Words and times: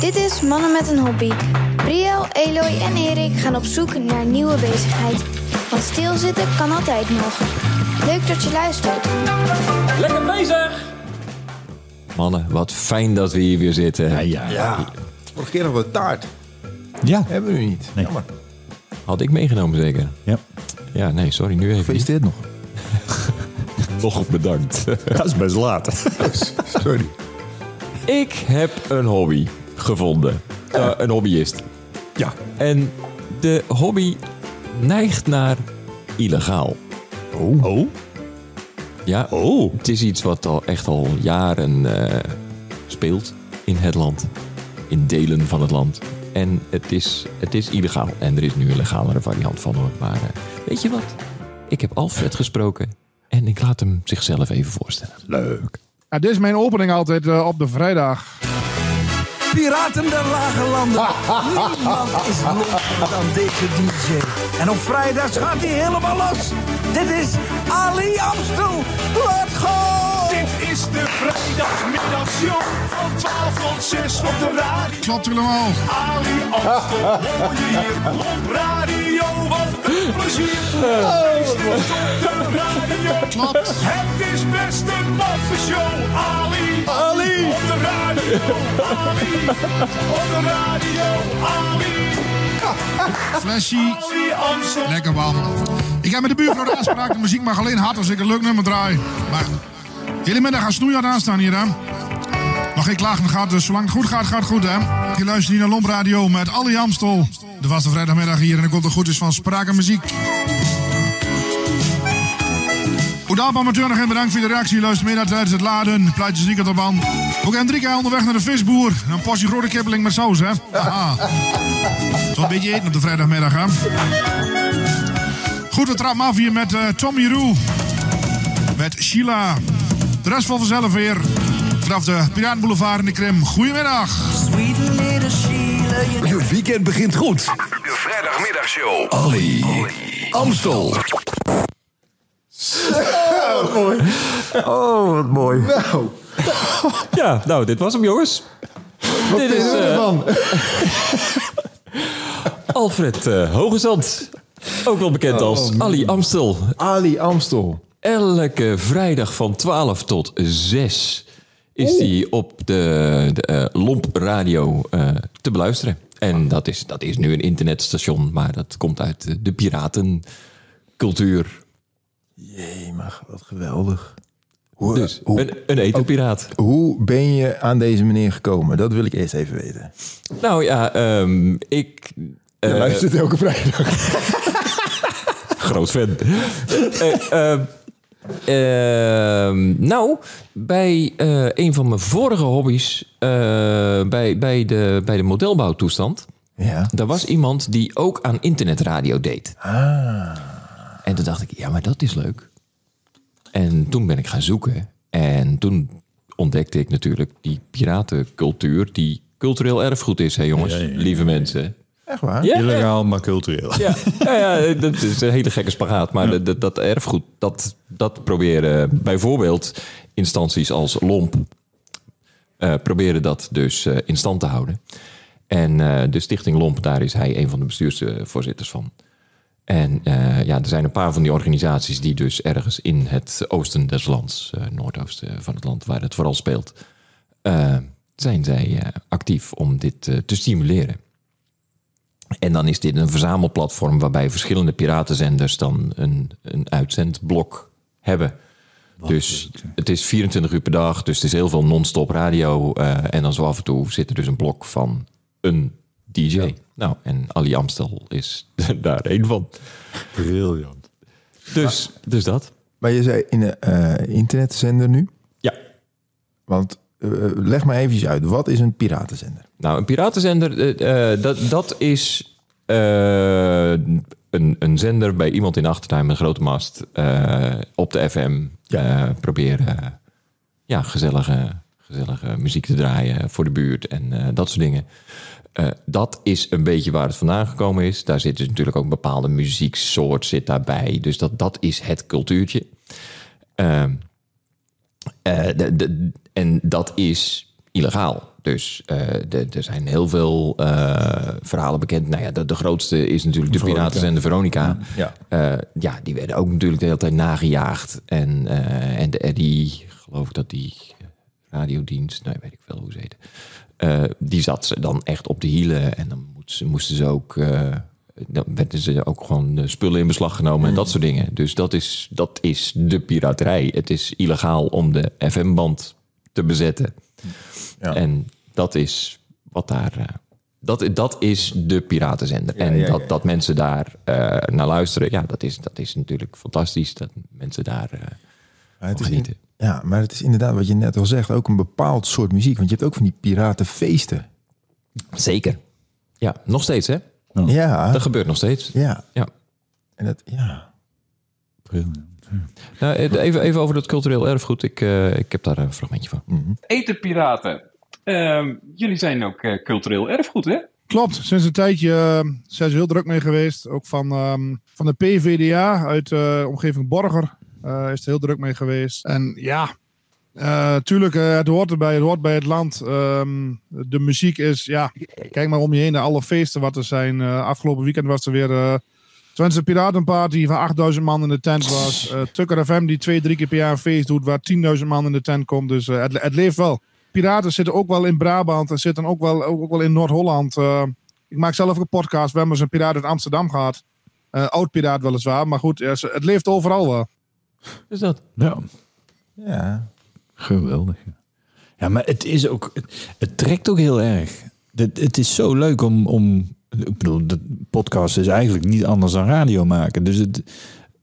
Dit 0.00 0.16
is 0.16 0.40
Mannen 0.40 0.72
met 0.72 0.90
een 0.90 0.98
Hobby. 0.98 1.30
Briel, 1.76 2.26
Eloy 2.32 2.80
en 2.80 2.96
Erik 2.96 3.38
gaan 3.38 3.56
op 3.56 3.64
zoek 3.64 3.98
naar 3.98 4.20
een 4.20 4.30
nieuwe 4.30 4.54
bezigheid. 4.54 5.24
Want 5.70 5.82
stilzitten 5.82 6.44
kan 6.58 6.72
altijd 6.72 7.10
nog. 7.10 7.40
Leuk 8.06 8.26
dat 8.26 8.42
je 8.42 8.50
luistert. 8.52 9.08
Lekker 10.00 10.24
bezig! 10.24 10.84
Mannen, 12.16 12.46
wat 12.50 12.72
fijn 12.72 13.14
dat 13.14 13.32
we 13.32 13.40
hier 13.40 13.58
weer 13.58 13.72
zitten. 13.72 14.28
Ja. 14.28 14.86
Vorige 15.34 15.50
keer 15.50 15.64
nog 15.64 15.72
wat 15.72 15.92
taart. 15.92 16.26
Ja. 17.04 17.24
Hebben 17.26 17.52
we 17.52 17.58
nu 17.58 17.64
niet. 17.64 17.90
Nee. 17.94 18.04
Jammer. 18.04 18.24
Had 19.04 19.20
ik 19.20 19.30
meegenomen 19.30 19.80
zeker? 19.80 20.08
Ja. 20.22 20.38
Ja, 20.92 21.10
nee, 21.10 21.30
sorry, 21.30 21.54
nu 21.54 21.60
even 21.60 21.68
niet. 21.68 21.78
Gefeliciteerd 21.78 22.22
nog. 22.22 22.34
Nog 24.02 24.28
bedankt. 24.28 24.84
Dat 25.04 25.24
is 25.24 25.36
best 25.36 25.54
laat. 25.54 26.04
Sorry. 26.82 27.06
ik 28.04 28.32
heb 28.32 28.70
een 28.88 29.04
hobby 29.04 29.46
gevonden. 29.80 30.40
Eh, 30.72 30.90
een 30.96 31.10
hobbyist. 31.10 31.62
Ja. 32.16 32.32
En 32.56 32.92
de 33.40 33.64
hobby 33.68 34.16
neigt 34.80 35.26
naar 35.26 35.56
illegaal. 36.16 36.76
Oh. 37.34 37.64
Oh. 37.64 37.86
Ja, 39.04 39.26
Oh. 39.30 39.72
het 39.76 39.88
is 39.88 40.02
iets 40.02 40.22
wat 40.22 40.46
al 40.46 40.64
echt 40.64 40.86
al 40.86 41.08
jaren 41.20 42.06
eh, 42.08 42.18
speelt 42.86 43.34
in 43.64 43.76
het 43.76 43.94
land. 43.94 44.26
In 44.88 45.06
delen 45.06 45.40
van 45.46 45.60
het 45.60 45.70
land. 45.70 46.00
En 46.32 46.60
het 46.70 46.92
is, 46.92 47.26
het 47.38 47.54
is 47.54 47.68
illegaal. 47.70 48.08
En 48.18 48.36
er 48.36 48.42
is 48.42 48.54
nu 48.54 48.70
een 48.70 48.76
legalere 48.76 49.20
variant 49.20 49.60
van 49.60 49.74
hoor. 49.74 49.90
Maar 49.98 50.14
eh, 50.14 50.42
weet 50.66 50.82
je 50.82 50.88
wat? 50.90 51.14
Ik 51.68 51.80
heb 51.80 51.90
Alfred 51.94 52.34
gesproken. 52.34 52.90
En 53.28 53.48
ik 53.48 53.62
laat 53.62 53.80
hem 53.80 54.00
zichzelf 54.04 54.50
even 54.50 54.72
voorstellen. 54.72 55.14
Leuk. 55.26 55.78
Ja, 56.08 56.18
dit 56.18 56.30
is 56.30 56.38
mijn 56.38 56.56
opening 56.56 56.90
altijd 56.92 57.26
op 57.42 57.58
de 57.58 57.68
vrijdag. 57.68 58.38
Piraten 59.54 60.10
der 60.10 60.22
Lage 60.22 60.70
Landen. 60.70 61.00
Niemand 61.76 62.26
is 62.28 62.42
lomper 62.42 63.10
dan 63.10 63.24
deze 63.34 63.66
DJ. 63.76 64.18
En 64.60 64.70
op 64.70 64.80
vrijdag 64.80 65.32
gaat 65.32 65.56
hij 65.58 65.68
helemaal 65.68 66.16
los. 66.16 66.48
Dit 66.92 67.10
is 67.10 67.28
Ali 67.68 68.18
Amstel. 68.18 68.84
Laat 69.24 69.48
gaan! 69.48 70.28
Dit 70.28 70.68
is 70.70 70.80
de 70.80 71.09
vrijdagmiddagshow 71.20 72.62
van 72.88 73.16
12 73.16 73.54
tot 73.54 73.84
6 73.84 74.20
op 74.20 74.38
de 74.38 74.50
radio. 74.56 74.98
Klopt 75.00 75.26
helemaal. 75.26 75.66
Ali 76.08 76.42
Amstel 76.50 77.20
hoor 77.38 77.52
je 77.54 77.68
hier 77.68 78.10
op 78.12 78.52
radio. 78.52 79.48
Wat 79.48 79.72
een 79.84 80.12
plezier. 80.18 80.60
Is 81.42 81.50
op 81.50 81.58
de 82.20 82.48
radio. 82.62 83.28
Klopt. 83.28 83.70
Het 83.82 84.34
is 84.34 84.50
best 84.50 84.82
een 84.82 85.14
maffe 85.16 85.56
show. 85.68 85.92
Ali. 86.16 86.84
Ali. 86.86 87.50
Op 87.50 87.62
de 87.66 87.78
radio. 87.82 88.38
Ali. 89.08 89.48
Op 90.18 90.26
de 90.34 90.40
radio. 90.42 91.08
Ali. 91.56 91.90
Amstel. 94.52 94.88
Lekker 94.88 95.12
man. 95.12 95.34
Ik 96.00 96.10
heb 96.10 96.20
met 96.20 96.30
de 96.30 96.36
buurvrouw 96.36 96.64
de 96.64 96.76
afspraak. 96.76 97.12
De 97.12 97.18
muziek 97.18 97.42
mag 97.42 97.58
alleen 97.58 97.78
hard 97.78 97.96
als 97.96 98.08
ik 98.08 98.20
een 98.20 98.26
leuk 98.26 98.42
nummer 98.42 98.64
draai. 98.64 98.98
Maar 99.30 99.44
hele 100.24 100.40
middag 100.40 100.60
gaan 100.60 100.72
snoeihard 100.72 101.04
aanstaan 101.04 101.38
hier 101.38 101.56
hè. 101.56 101.64
Nog 102.74 102.84
geen 102.84 102.96
klagen 102.96 103.28
gaat, 103.28 103.50
dus 103.50 103.64
zolang 103.64 103.84
het 103.84 103.92
goed 103.92 104.06
gaat, 104.06 104.26
gaat 104.26 104.38
het 104.38 104.48
goed 104.48 104.62
hè. 104.62 104.76
Je 105.16 105.24
luistert 105.24 105.48
hier 105.48 105.58
naar 105.58 105.68
Lomp 105.68 105.86
Radio 105.86 106.28
met 106.28 106.52
Ali 106.52 106.76
Amstel. 106.76 107.28
De 107.60 107.68
vaste 107.68 107.90
vrijdagmiddag 107.90 108.38
hier 108.38 108.58
en 108.58 108.64
ik 108.64 108.70
komt 108.70 108.84
er 108.84 108.90
goed 108.90 109.08
is 109.08 109.18
van 109.18 109.32
Spraak 109.32 109.68
en 109.68 109.76
Muziek. 109.76 110.02
Oedap 113.30 113.56
amateur 113.56 113.88
nog 113.88 113.98
een 113.98 114.08
bedankt 114.08 114.32
voor 114.32 114.40
de 114.40 114.46
reactie. 114.46 114.76
Je 114.76 114.82
luistert 114.82 115.06
mee 115.06 115.16
naar 115.16 115.26
tijdens 115.26 115.50
het 115.50 115.60
laden. 115.60 116.12
Plaatjes 116.14 116.46
niet 116.46 116.60
op 116.60 116.74
band. 116.74 117.04
Ook 117.44 117.68
keer 117.68 117.96
onderweg 117.96 118.24
naar 118.24 118.32
de 118.32 118.40
visboer. 118.40 118.92
En 119.06 119.12
een 119.12 119.20
portie 119.20 119.48
grote 119.48 119.68
kippeling 119.68 120.02
met 120.02 120.12
saus, 120.12 120.38
hè? 120.38 120.50
Aha. 120.72 121.28
Zo'n 122.34 122.48
beetje 122.48 122.72
eten 122.74 122.86
op 122.86 122.92
de 122.92 123.00
vrijdagmiddag, 123.00 123.52
hè? 123.52 123.64
Goed, 125.70 125.88
we 125.88 125.94
trappen 125.94 126.24
af 126.24 126.36
hier 126.36 126.52
met 126.52 126.74
eh, 126.74 126.80
Tommy 126.96 127.26
Roe. 127.26 127.54
Met 128.76 128.96
Sheila. 129.02 129.54
De 130.22 130.28
rest 130.28 130.46
van 130.46 130.58
vanzelf 130.58 130.92
weer. 130.92 131.16
Vanaf 131.80 132.04
de 132.04 132.24
Piratenboulevard 132.32 132.98
in 132.98 133.04
de 133.04 133.12
Krim. 133.12 133.44
Goedemiddag. 133.44 134.10
Sweet 134.50 134.78
little 134.78 135.30
Sheila, 135.30 136.02
you 136.12 136.26
Je 136.38 136.44
weekend 136.50 136.84
begint 136.84 137.14
goed. 137.16 137.44
De 137.44 137.52
vrijdagmiddagshow. 137.82 139.06
Ali. 139.08 139.64
Amstel. 140.30 140.96
Oh, 144.64 145.14
wat 145.14 145.28
mooi. 145.28 145.60
Nou, 145.60 146.06
Ja, 147.12 147.42
nou, 147.46 147.64
dit 147.64 147.78
was 147.78 147.92
hem 147.92 148.04
jongens. 148.04 148.42
wat 149.30 149.38
Dit 149.40 149.52
is, 149.52 149.72
eh, 149.72 149.88
ervan? 149.90 150.24
Alfred 152.72 153.26
eh 153.26 153.54
Hogezand. 153.54 154.28
Ook 154.84 154.98
wel 154.98 155.10
bekend 155.10 155.40
als 155.40 155.70
Ali 155.78 156.06
Amstel. 156.06 156.58
Ali 156.76 157.18
Amstel. 157.18 157.80
Elke 158.00 158.74
vrijdag 158.76 159.34
van 159.34 159.56
12 159.56 160.04
tot 160.04 160.30
6 160.34 161.26
is 161.72 161.96
die 161.96 162.32
op 162.32 162.52
de, 162.64 163.30
de 163.32 163.42
eh, 163.42 163.64
Lomp 163.72 164.06
Radio 164.12 164.82
eh, 164.90 165.08
te 165.40 165.50
beluisteren. 165.50 165.98
En 166.18 166.48
dat 166.48 166.68
is, 166.68 166.86
dat 166.86 167.02
is 167.02 167.16
nu 167.16 167.32
een 167.32 167.40
internetstation, 167.40 168.30
maar 168.32 168.52
dat 168.52 168.76
komt 168.76 169.00
uit 169.00 169.26
de, 169.26 169.42
de 169.42 169.52
piratencultuur. 169.52 171.64
Jee, 172.34 172.92
maar 172.92 173.20
wat 173.26 173.42
geweldig. 173.42 174.14
Hoe, 174.74 174.94
Dus 174.94 175.20
hoe, 175.24 175.40
een, 175.40 175.50
een 175.66 175.78
etenpiraat. 175.78 176.48
hoe 176.54 177.04
ben 177.04 177.34
je 177.34 177.60
aan 177.60 177.78
deze 177.78 178.04
meneer 178.04 178.32
gekomen? 178.32 178.76
Dat 178.76 178.92
wil 178.92 179.04
ik 179.04 179.12
eerst 179.12 179.34
even 179.34 179.56
weten. 179.56 179.92
Nou 180.40 180.64
ja, 180.64 180.92
ehm, 180.92 181.54
ik... 181.68 182.12
Je 182.14 182.32
eh, 182.58 182.76
luistert 182.76 183.14
elke 183.14 183.36
vrijdag. 183.36 183.78
Groot 185.70 185.90
fan. 185.90 186.16
Eh, 187.30 187.60
ehm, 188.44 189.86
nou, 189.86 190.16
bij 190.52 191.12
eh, 191.16 191.48
een 191.54 191.74
van 191.74 191.88
mijn 191.88 192.00
vorige 192.00 192.42
hobby's, 192.42 193.14
eh, 193.18 193.28
bij, 194.08 194.38
bij, 194.38 194.64
de, 194.64 195.02
bij 195.04 195.16
de 195.16 195.22
modelbouwtoestand, 195.22 196.26
Ja. 196.56 196.88
daar 196.94 197.06
was 197.06 197.24
iemand 197.24 197.72
die 197.72 197.96
ook 197.96 198.18
aan 198.22 198.38
internetradio 198.40 199.20
deed. 199.20 199.54
Ah. 199.58 200.36
En 201.04 201.14
toen 201.14 201.24
dacht 201.24 201.42
ik, 201.42 201.58
ja, 201.58 201.68
maar 201.68 201.82
dat 201.82 202.02
is 202.02 202.14
leuk. 202.14 202.48
En 203.50 203.88
toen 203.88 204.06
ben 204.06 204.18
ik 204.18 204.26
gaan 204.26 204.42
zoeken. 204.42 204.88
En 205.10 205.58
toen 205.58 205.90
ontdekte 206.36 206.78
ik 206.78 206.88
natuurlijk 206.88 207.32
die 207.40 207.60
piratencultuur, 207.70 208.88
die 208.92 209.22
cultureel 209.38 209.84
erfgoed 209.84 210.20
is, 210.20 210.36
hè 210.36 210.42
jongens, 210.42 210.72
Ja, 210.72 210.78
ja, 210.78 210.88
ja. 210.88 210.96
lieve 210.96 211.24
mensen. 211.24 211.74
Echt 212.10 212.20
waar? 212.20 212.44
Ja. 212.44 212.58
Illegaal, 212.58 213.04
maar 213.04 213.20
cultureel. 213.20 213.78
Ja, 213.78 213.94
ja, 214.24 214.56
ja, 214.58 214.74
dat 214.74 214.94
is 214.94 215.20
een 215.20 215.30
hele 215.30 215.50
gekke 215.50 215.70
spagaat. 215.70 216.12
Maar 216.12 216.30
dat- 216.30 216.46
dat, 216.46 216.60
dat 216.60 216.78
erfgoed, 216.78 217.22
dat, 217.38 217.76
dat 217.88 218.24
proberen 218.24 219.02
bijvoorbeeld 219.02 219.82
instanties 220.14 220.70
als 220.70 220.96
LOMP... 221.00 221.34
eh, 222.56 222.74
proberen 222.82 223.22
dat 223.22 223.48
dus 223.52 223.86
eh, 223.86 223.96
in 224.04 224.16
stand 224.16 224.40
te 224.40 224.46
houden. 224.46 224.80
En 225.46 225.80
eh, 225.80 226.02
de 226.10 226.20
stichting 226.20 226.58
LOMP, 226.58 226.82
daar 226.82 227.02
is 227.02 227.12
hij 227.12 227.36
een 227.38 227.48
van 227.48 227.58
de 227.58 227.64
bestuursvoorzitters 227.64 228.70
van. 228.70 228.90
En 229.64 230.00
eh, 230.04 230.42
ja, 230.44 230.58
er 230.58 230.66
zijn 230.68 230.84
een 230.84 230.90
paar 230.90 231.12
van 231.12 231.22
die 231.22 231.32
organisaties 231.32 232.00
die 232.00 232.14
dus 232.14 232.42
ergens 232.42 232.80
in 232.80 233.06
het 233.08 233.44
oosten 233.48 233.86
des 233.86 234.06
lands... 234.06 234.50
eh, 234.54 234.62
noordoosten 234.70 235.42
van 235.42 235.54
het 235.54 235.64
land, 235.64 235.84
waar 235.84 236.00
het 236.00 236.14
vooral 236.14 236.34
speelt... 236.34 236.72
zijn 238.16 238.44
zij 238.44 238.78
eh, 238.82 238.88
actief 239.08 239.52
om 239.52 239.78
dit 239.78 240.02
te 240.26 240.36
stimuleren. 240.36 240.96
En 242.38 242.52
dan 242.52 242.68
is 242.68 242.80
dit 242.80 242.96
een 242.96 243.08
verzamelplatform 243.08 243.98
waarbij 243.98 244.30
verschillende 244.30 244.72
piratenzenders 244.72 245.56
dan 245.56 245.92
een, 245.94 246.30
een 246.42 246.70
uitzendblok 246.70 247.70
hebben. 248.00 248.34
dus 249.06 249.50
het 249.74 249.88
is 249.88 250.04
24 250.04 250.52
uur 250.52 250.60
per 250.60 250.72
dag, 250.72 251.02
dus 251.02 251.16
het 251.16 251.24
is 251.24 251.32
heel 251.32 251.48
veel 251.48 251.64
non-stop 251.64 252.10
radio. 252.10 252.72
eh, 252.72 253.14
en 253.14 253.22
dan 253.22 253.32
zo 253.32 253.44
af 253.44 253.56
en 253.58 253.64
toe 253.64 253.92
zit 253.92 254.08
er 254.08 254.14
dus 254.14 254.26
een 254.26 254.36
blok 254.36 254.64
van 254.64 255.06
een 255.40 255.72
DJ. 256.04 256.54
Nou, 256.74 256.96
en 257.02 257.24
Ali 257.28 257.54
Amstel 257.54 258.04
is 258.08 258.50
daar 258.80 259.00
één 259.00 259.26
van. 259.26 259.48
Briljant. 260.14 260.90
Dus, 261.54 261.90
dus 262.06 262.24
dat. 262.24 262.52
Maar 262.78 262.90
je 262.90 263.02
zei 263.02 263.24
in 263.28 263.42
een 263.42 263.58
eh, 263.60 264.14
internetzender 264.14 264.88
nu. 264.88 265.08
Ja. 265.38 265.54
Want 266.44 266.78
eh, 266.98 267.10
leg 267.34 267.64
maar 267.64 267.76
eventjes 267.76 268.06
uit. 268.06 268.24
Wat 268.24 268.48
is 268.48 268.60
een 268.60 268.74
piratenzender? 268.74 269.48
Nou, 269.56 269.78
een 269.78 269.84
piratenzender, 269.84 270.76
dat, 271.20 271.38
dat 271.50 271.74
is 271.78 272.29
een, 274.30 274.56
een 274.58 274.78
zender 274.78 275.16
bij 275.16 275.30
iemand 275.30 275.56
in 275.56 275.66
Achtertuin 275.66 276.06
met 276.06 276.10
een 276.18 276.24
grote 276.24 276.42
mast 276.42 276.86
eh, 276.92 277.54
op 277.74 277.92
de 277.92 278.10
FM. 278.10 278.46
eh, 278.66 279.10
proberen 279.20 280.00
ja, 280.64 280.82
gezellige, 280.82 281.48
gezellige 281.78 282.36
muziek 282.38 282.66
te 282.66 282.74
draaien 282.74 283.30
voor 283.30 283.44
de 283.44 283.50
buurt 283.50 283.86
en 283.86 284.12
eh, 284.12 284.28
dat 284.34 284.48
soort 284.48 284.60
dingen. 284.60 284.86
Eh, 285.52 285.68
dat 285.86 286.20
is 286.22 286.46
een 286.50 286.64
beetje 286.64 286.90
waar 286.90 287.06
het 287.06 287.16
vandaan 287.16 287.46
gekomen 287.46 287.84
is. 287.84 288.04
Daar 288.04 288.20
zit 288.20 288.36
dus 288.36 288.46
natuurlijk 288.48 288.76
ook 288.76 288.82
een 288.82 288.88
bepaalde 288.88 289.28
muzieksoort 289.28 290.26
zit 290.26 290.46
daarbij. 290.46 290.98
Dus 291.00 291.18
dat, 291.18 291.38
dat 291.38 291.56
is 291.60 291.80
het 291.80 292.06
cultuurtje. 292.06 292.66
Ehm, 293.54 293.94
eh, 295.22 295.46
de, 295.56 295.76
de- 295.76 296.12
en 296.32 296.60
dat 296.62 296.92
is 296.94 297.52
illegaal. 297.72 298.29
Dus 298.42 298.82
eh, 298.86 298.98
de- 299.28 299.46
er 299.50 299.62
zijn 299.62 299.86
heel 299.86 300.08
veel 300.08 300.54
eh, 300.56 301.28
verhalen 301.40 301.80
bekend. 301.80 302.08
Nou 302.08 302.22
ja, 302.22 302.30
de, 302.30 302.44
de 302.44 302.54
grootste 302.54 303.06
is 303.06 303.24
natuurlijk 303.24 303.52
de 303.52 303.58
Veronica. 303.58 303.80
Piratenzender 303.82 304.22
Veronica. 304.22 304.78
Ja. 304.96 305.12
Eh, 305.28 305.58
ja, 305.74 306.00
die 306.02 306.14
werden 306.14 306.36
ook 306.36 306.48
natuurlijk 306.48 306.80
de 306.80 306.86
hele 306.86 306.98
tijd 306.98 307.12
nagejaagd. 307.12 308.00
En, 308.06 308.46
en 308.96 309.10
de 309.10 309.18
Eddie, 309.18 309.84
geloof 309.88 310.26
ik 310.28 310.34
dat 310.34 310.50
die 310.50 310.74
radiodienst, 311.50 312.24
nee, 312.24 312.34
weet 312.40 312.52
ik 312.52 312.58
veel 312.66 312.78
hoe 312.78 312.92
ze 312.92 312.98
heet. 312.98 313.16
die 314.18 314.42
zat 314.42 314.66
ze 314.66 314.80
dan 314.80 315.02
echt 315.02 315.28
op 315.28 315.40
de 315.40 315.46
hielen. 315.46 315.96
En 315.96 316.08
dan 316.08 316.26
moesten 316.34 316.56
ze, 316.56 316.64
moesten 316.64 316.96
ze 316.96 317.04
ook... 317.06 317.34
dan 318.28 318.44
werden 318.54 318.78
ze 318.78 319.06
ook 319.06 319.24
gewoon 319.24 319.54
de 319.54 319.68
spullen 319.68 320.00
in 320.00 320.06
beslag 320.06 320.36
genomen 320.36 320.68
en 320.68 320.74
dat 320.74 320.88
soort 320.90 321.02
dingen. 321.02 321.28
Dus 321.34 321.54
dat 321.54 321.72
is, 321.72 322.08
dat 322.10 322.38
is 322.42 322.72
de 322.76 323.00
piraterij. 323.00 323.70
Het 323.74 323.90
is 323.90 324.12
illegaal 324.16 324.66
om 324.66 324.92
de 324.92 325.12
FM-band 325.18 325.94
te 326.32 326.44
bezetten. 326.44 326.94
Ja. 327.80 327.94
En 327.94 328.26
dat 328.54 328.74
is 328.74 329.18
wat 329.42 329.68
daar. 329.68 329.96
eh, 329.98 330.04
dat, 330.60 330.88
dat 330.94 331.16
is 331.20 331.52
de 331.56 331.80
piratenzender. 331.80 332.56
en 332.56 332.76
ja, 332.76 332.86
dat, 332.90 333.00
ja. 333.00 333.06
dat 333.06 333.24
mensen 333.24 333.56
daar 333.56 333.94
eh, 334.04 334.36
naar 334.54 334.66
luisteren, 334.66 335.08
ja, 335.10 335.22
dat 335.22 335.42
is, 335.42 335.58
dat 335.58 335.78
is 335.78 335.94
natuurlijk 335.94 336.36
fantastisch. 336.36 336.94
Dat 336.94 337.10
mensen 337.30 337.64
daar 337.64 337.88
eh, 337.92 338.00
Maar 338.80 338.88
het 338.88 339.00
is 339.00 339.06
genieten. 339.06 339.34
Ja, 339.56 339.80
maar 339.84 340.00
het 340.00 340.12
is 340.12 340.22
inderdaad 340.22 340.54
wat 340.54 340.66
je 340.66 340.74
net 340.74 340.96
al 340.96 341.06
zegt, 341.06 341.30
ook 341.30 341.48
een 341.48 341.56
bepaald 341.56 342.06
soort 342.06 342.32
muziek. 342.32 342.56
Want 342.56 342.68
je 342.70 342.74
hebt 342.74 342.86
ook 342.86 342.94
van 342.94 343.02
die 343.02 343.14
piratenfeesten. 343.20 344.26
Zeker. 345.14 345.58
Ja, 346.16 346.34
nog 346.44 346.62
steeds, 346.62 346.86
hè? 346.86 346.96
Ja, 347.46 347.92
Dat 347.92 348.02
gebeurt 348.02 348.26
nog 348.26 348.36
steeds. 348.36 348.70
ja. 348.72 349.04
Ja. 349.12 349.28
En 349.94 350.04
dat, 350.04 350.22
ja. 350.24 350.72
Nou, 352.80 352.94
even, 352.96 353.40
even 353.40 353.60
over 353.60 353.74
dat 353.74 353.86
cultureel 353.86 354.28
erfgoed. 354.28 354.62
Ik, 354.62 354.80
eh, 354.80 355.18
ik 355.18 355.32
heb 355.32 355.42
daar 355.42 355.58
een 355.58 355.72
fragmentje 355.72 356.08
van. 356.08 356.22
Etenpiraten. 356.66 357.52
Ehm, 357.52 357.69
jullie 358.74 358.96
zijn 358.96 359.24
ook 359.24 359.42
eh, 359.42 359.62
cultureel 359.62 360.10
erfgoed, 360.10 360.44
hè? 360.44 360.58
Klopt, 360.86 361.14
sinds 361.14 361.44
een 361.44 361.52
tijdje 361.52 361.92
eh, 361.92 362.30
zijn 362.46 362.70
ze 362.70 362.76
heel 362.76 362.86
druk 362.86 363.04
mee 363.04 363.20
geweest. 363.20 363.68
Ook 363.68 363.86
van, 363.86 364.10
ehm, 364.10 364.54
van 364.74 364.86
de 364.86 364.92
PVDA 364.92 365.86
uit 365.86 366.08
de 366.08 366.44
omgeving 366.48 366.88
Borger 366.88 367.36
eh, 367.62 367.88
is 367.92 368.00
er 368.00 368.06
heel 368.06 368.18
druk 368.18 368.38
mee 368.38 368.54
geweest. 368.54 369.04
En 369.04 369.32
ja, 369.36 369.70
eh, 370.34 370.76
tuurlijk, 370.76 371.14
eh, 371.14 371.36
het 371.36 371.46
hoort 371.46 371.70
erbij, 371.70 371.94
het 371.94 372.02
hoort 372.02 372.20
bij 372.20 372.34
het 372.34 372.44
land. 372.44 372.80
Ehm, 372.80 373.52
de 373.68 373.98
muziek 373.98 374.38
is, 374.38 374.64
ja, 374.64 374.92
kijk 375.30 375.48
maar 375.48 375.58
om 375.58 375.74
je 375.74 375.80
heen 375.80 375.92
naar 375.92 376.02
alle 376.02 376.22
feesten 376.22 376.60
wat 376.60 376.76
er 376.76 376.84
zijn. 376.84 377.20
Eh, 377.20 377.46
afgelopen 377.46 377.84
weekend 377.84 378.06
was 378.06 378.26
er 378.26 378.32
weer 378.32 378.50
eh 378.50 378.74
Twentse 379.34 379.62
Piratenparty 379.62 380.46
waar 380.46 380.58
8000 380.58 381.04
man 381.04 381.22
in 381.22 381.28
de 381.28 381.40
tent 381.40 381.68
was. 381.68 382.10
Eh 382.12 382.20
Tukker 382.32 382.64
FM 382.64 382.86
die 382.86 382.98
twee, 382.98 383.20
drie 383.20 383.36
keer 383.36 383.46
per 383.46 383.56
jaar 383.56 383.70
een 383.70 383.78
feest 383.78 384.06
doet 384.06 384.24
waar 384.24 384.40
10.000 384.40 384.86
man 384.86 385.06
in 385.06 385.12
de 385.12 385.20
tent 385.20 385.44
komt. 385.44 385.68
Dus 385.68 385.88
eh, 385.88 386.00
het, 386.00 386.22
het 386.22 386.34
leeft 386.34 386.56
wel. 386.56 386.80
Piraten 387.12 387.52
zitten 387.52 387.74
ook 387.74 387.88
wel 387.88 388.04
in 388.04 388.16
Brabant 388.18 388.70
en 388.70 388.78
zitten 388.78 389.04
ook 389.04 389.20
wel, 389.20 389.44
ook, 389.44 389.62
ook 389.62 389.70
wel 389.70 389.80
in 389.80 389.92
Noord-Holland. 389.92 390.56
Eh, 390.56 390.82
ik 391.28 391.36
maak 391.36 391.54
zelf 391.54 391.70
ook 391.70 391.76
een 391.80 391.88
podcast. 391.88 392.32
We 392.32 392.38
hebben 392.38 392.50
eens 392.56 392.60
een 392.64 392.78
piraat 392.78 392.94
uit 392.94 393.04
Amsterdam 393.04 393.50
gehad. 393.50 393.84
Eh, 394.30 394.46
oud 394.46 394.70
piraat 394.70 395.02
weliswaar, 395.02 395.48
maar 395.48 395.58
goed, 395.58 395.78
het 395.78 396.24
leeft 396.24 396.46
overal 396.48 396.88
wel. 396.88 397.08
Is 397.88 397.98
dat? 397.98 398.20
Ja, 398.34 398.58
Ja. 399.34 399.86
geweldig. 400.34 400.96
Ja, 401.78 401.88
maar 401.88 402.04
het 402.04 402.24
is 402.24 402.48
ook, 402.48 402.70
het, 402.74 403.08
het 403.18 403.36
trekt 403.36 403.68
ook 403.68 403.78
heel 403.78 404.02
erg. 404.02 404.42
Het, 404.74 405.00
het 405.00 405.18
is 405.18 405.34
zo 405.34 405.54
leuk 405.54 405.80
om, 405.82 406.06
om, 406.06 406.48
ik 406.70 406.98
bedoel, 406.98 407.26
de 407.26 407.38
podcast 407.70 408.18
is 408.18 408.26
eigenlijk 408.26 408.64
niet 408.64 408.84
anders 408.84 409.12
dan 409.12 409.26
radio 409.26 409.64
maken. 409.64 410.04
Dus 410.04 410.16
het, 410.16 410.42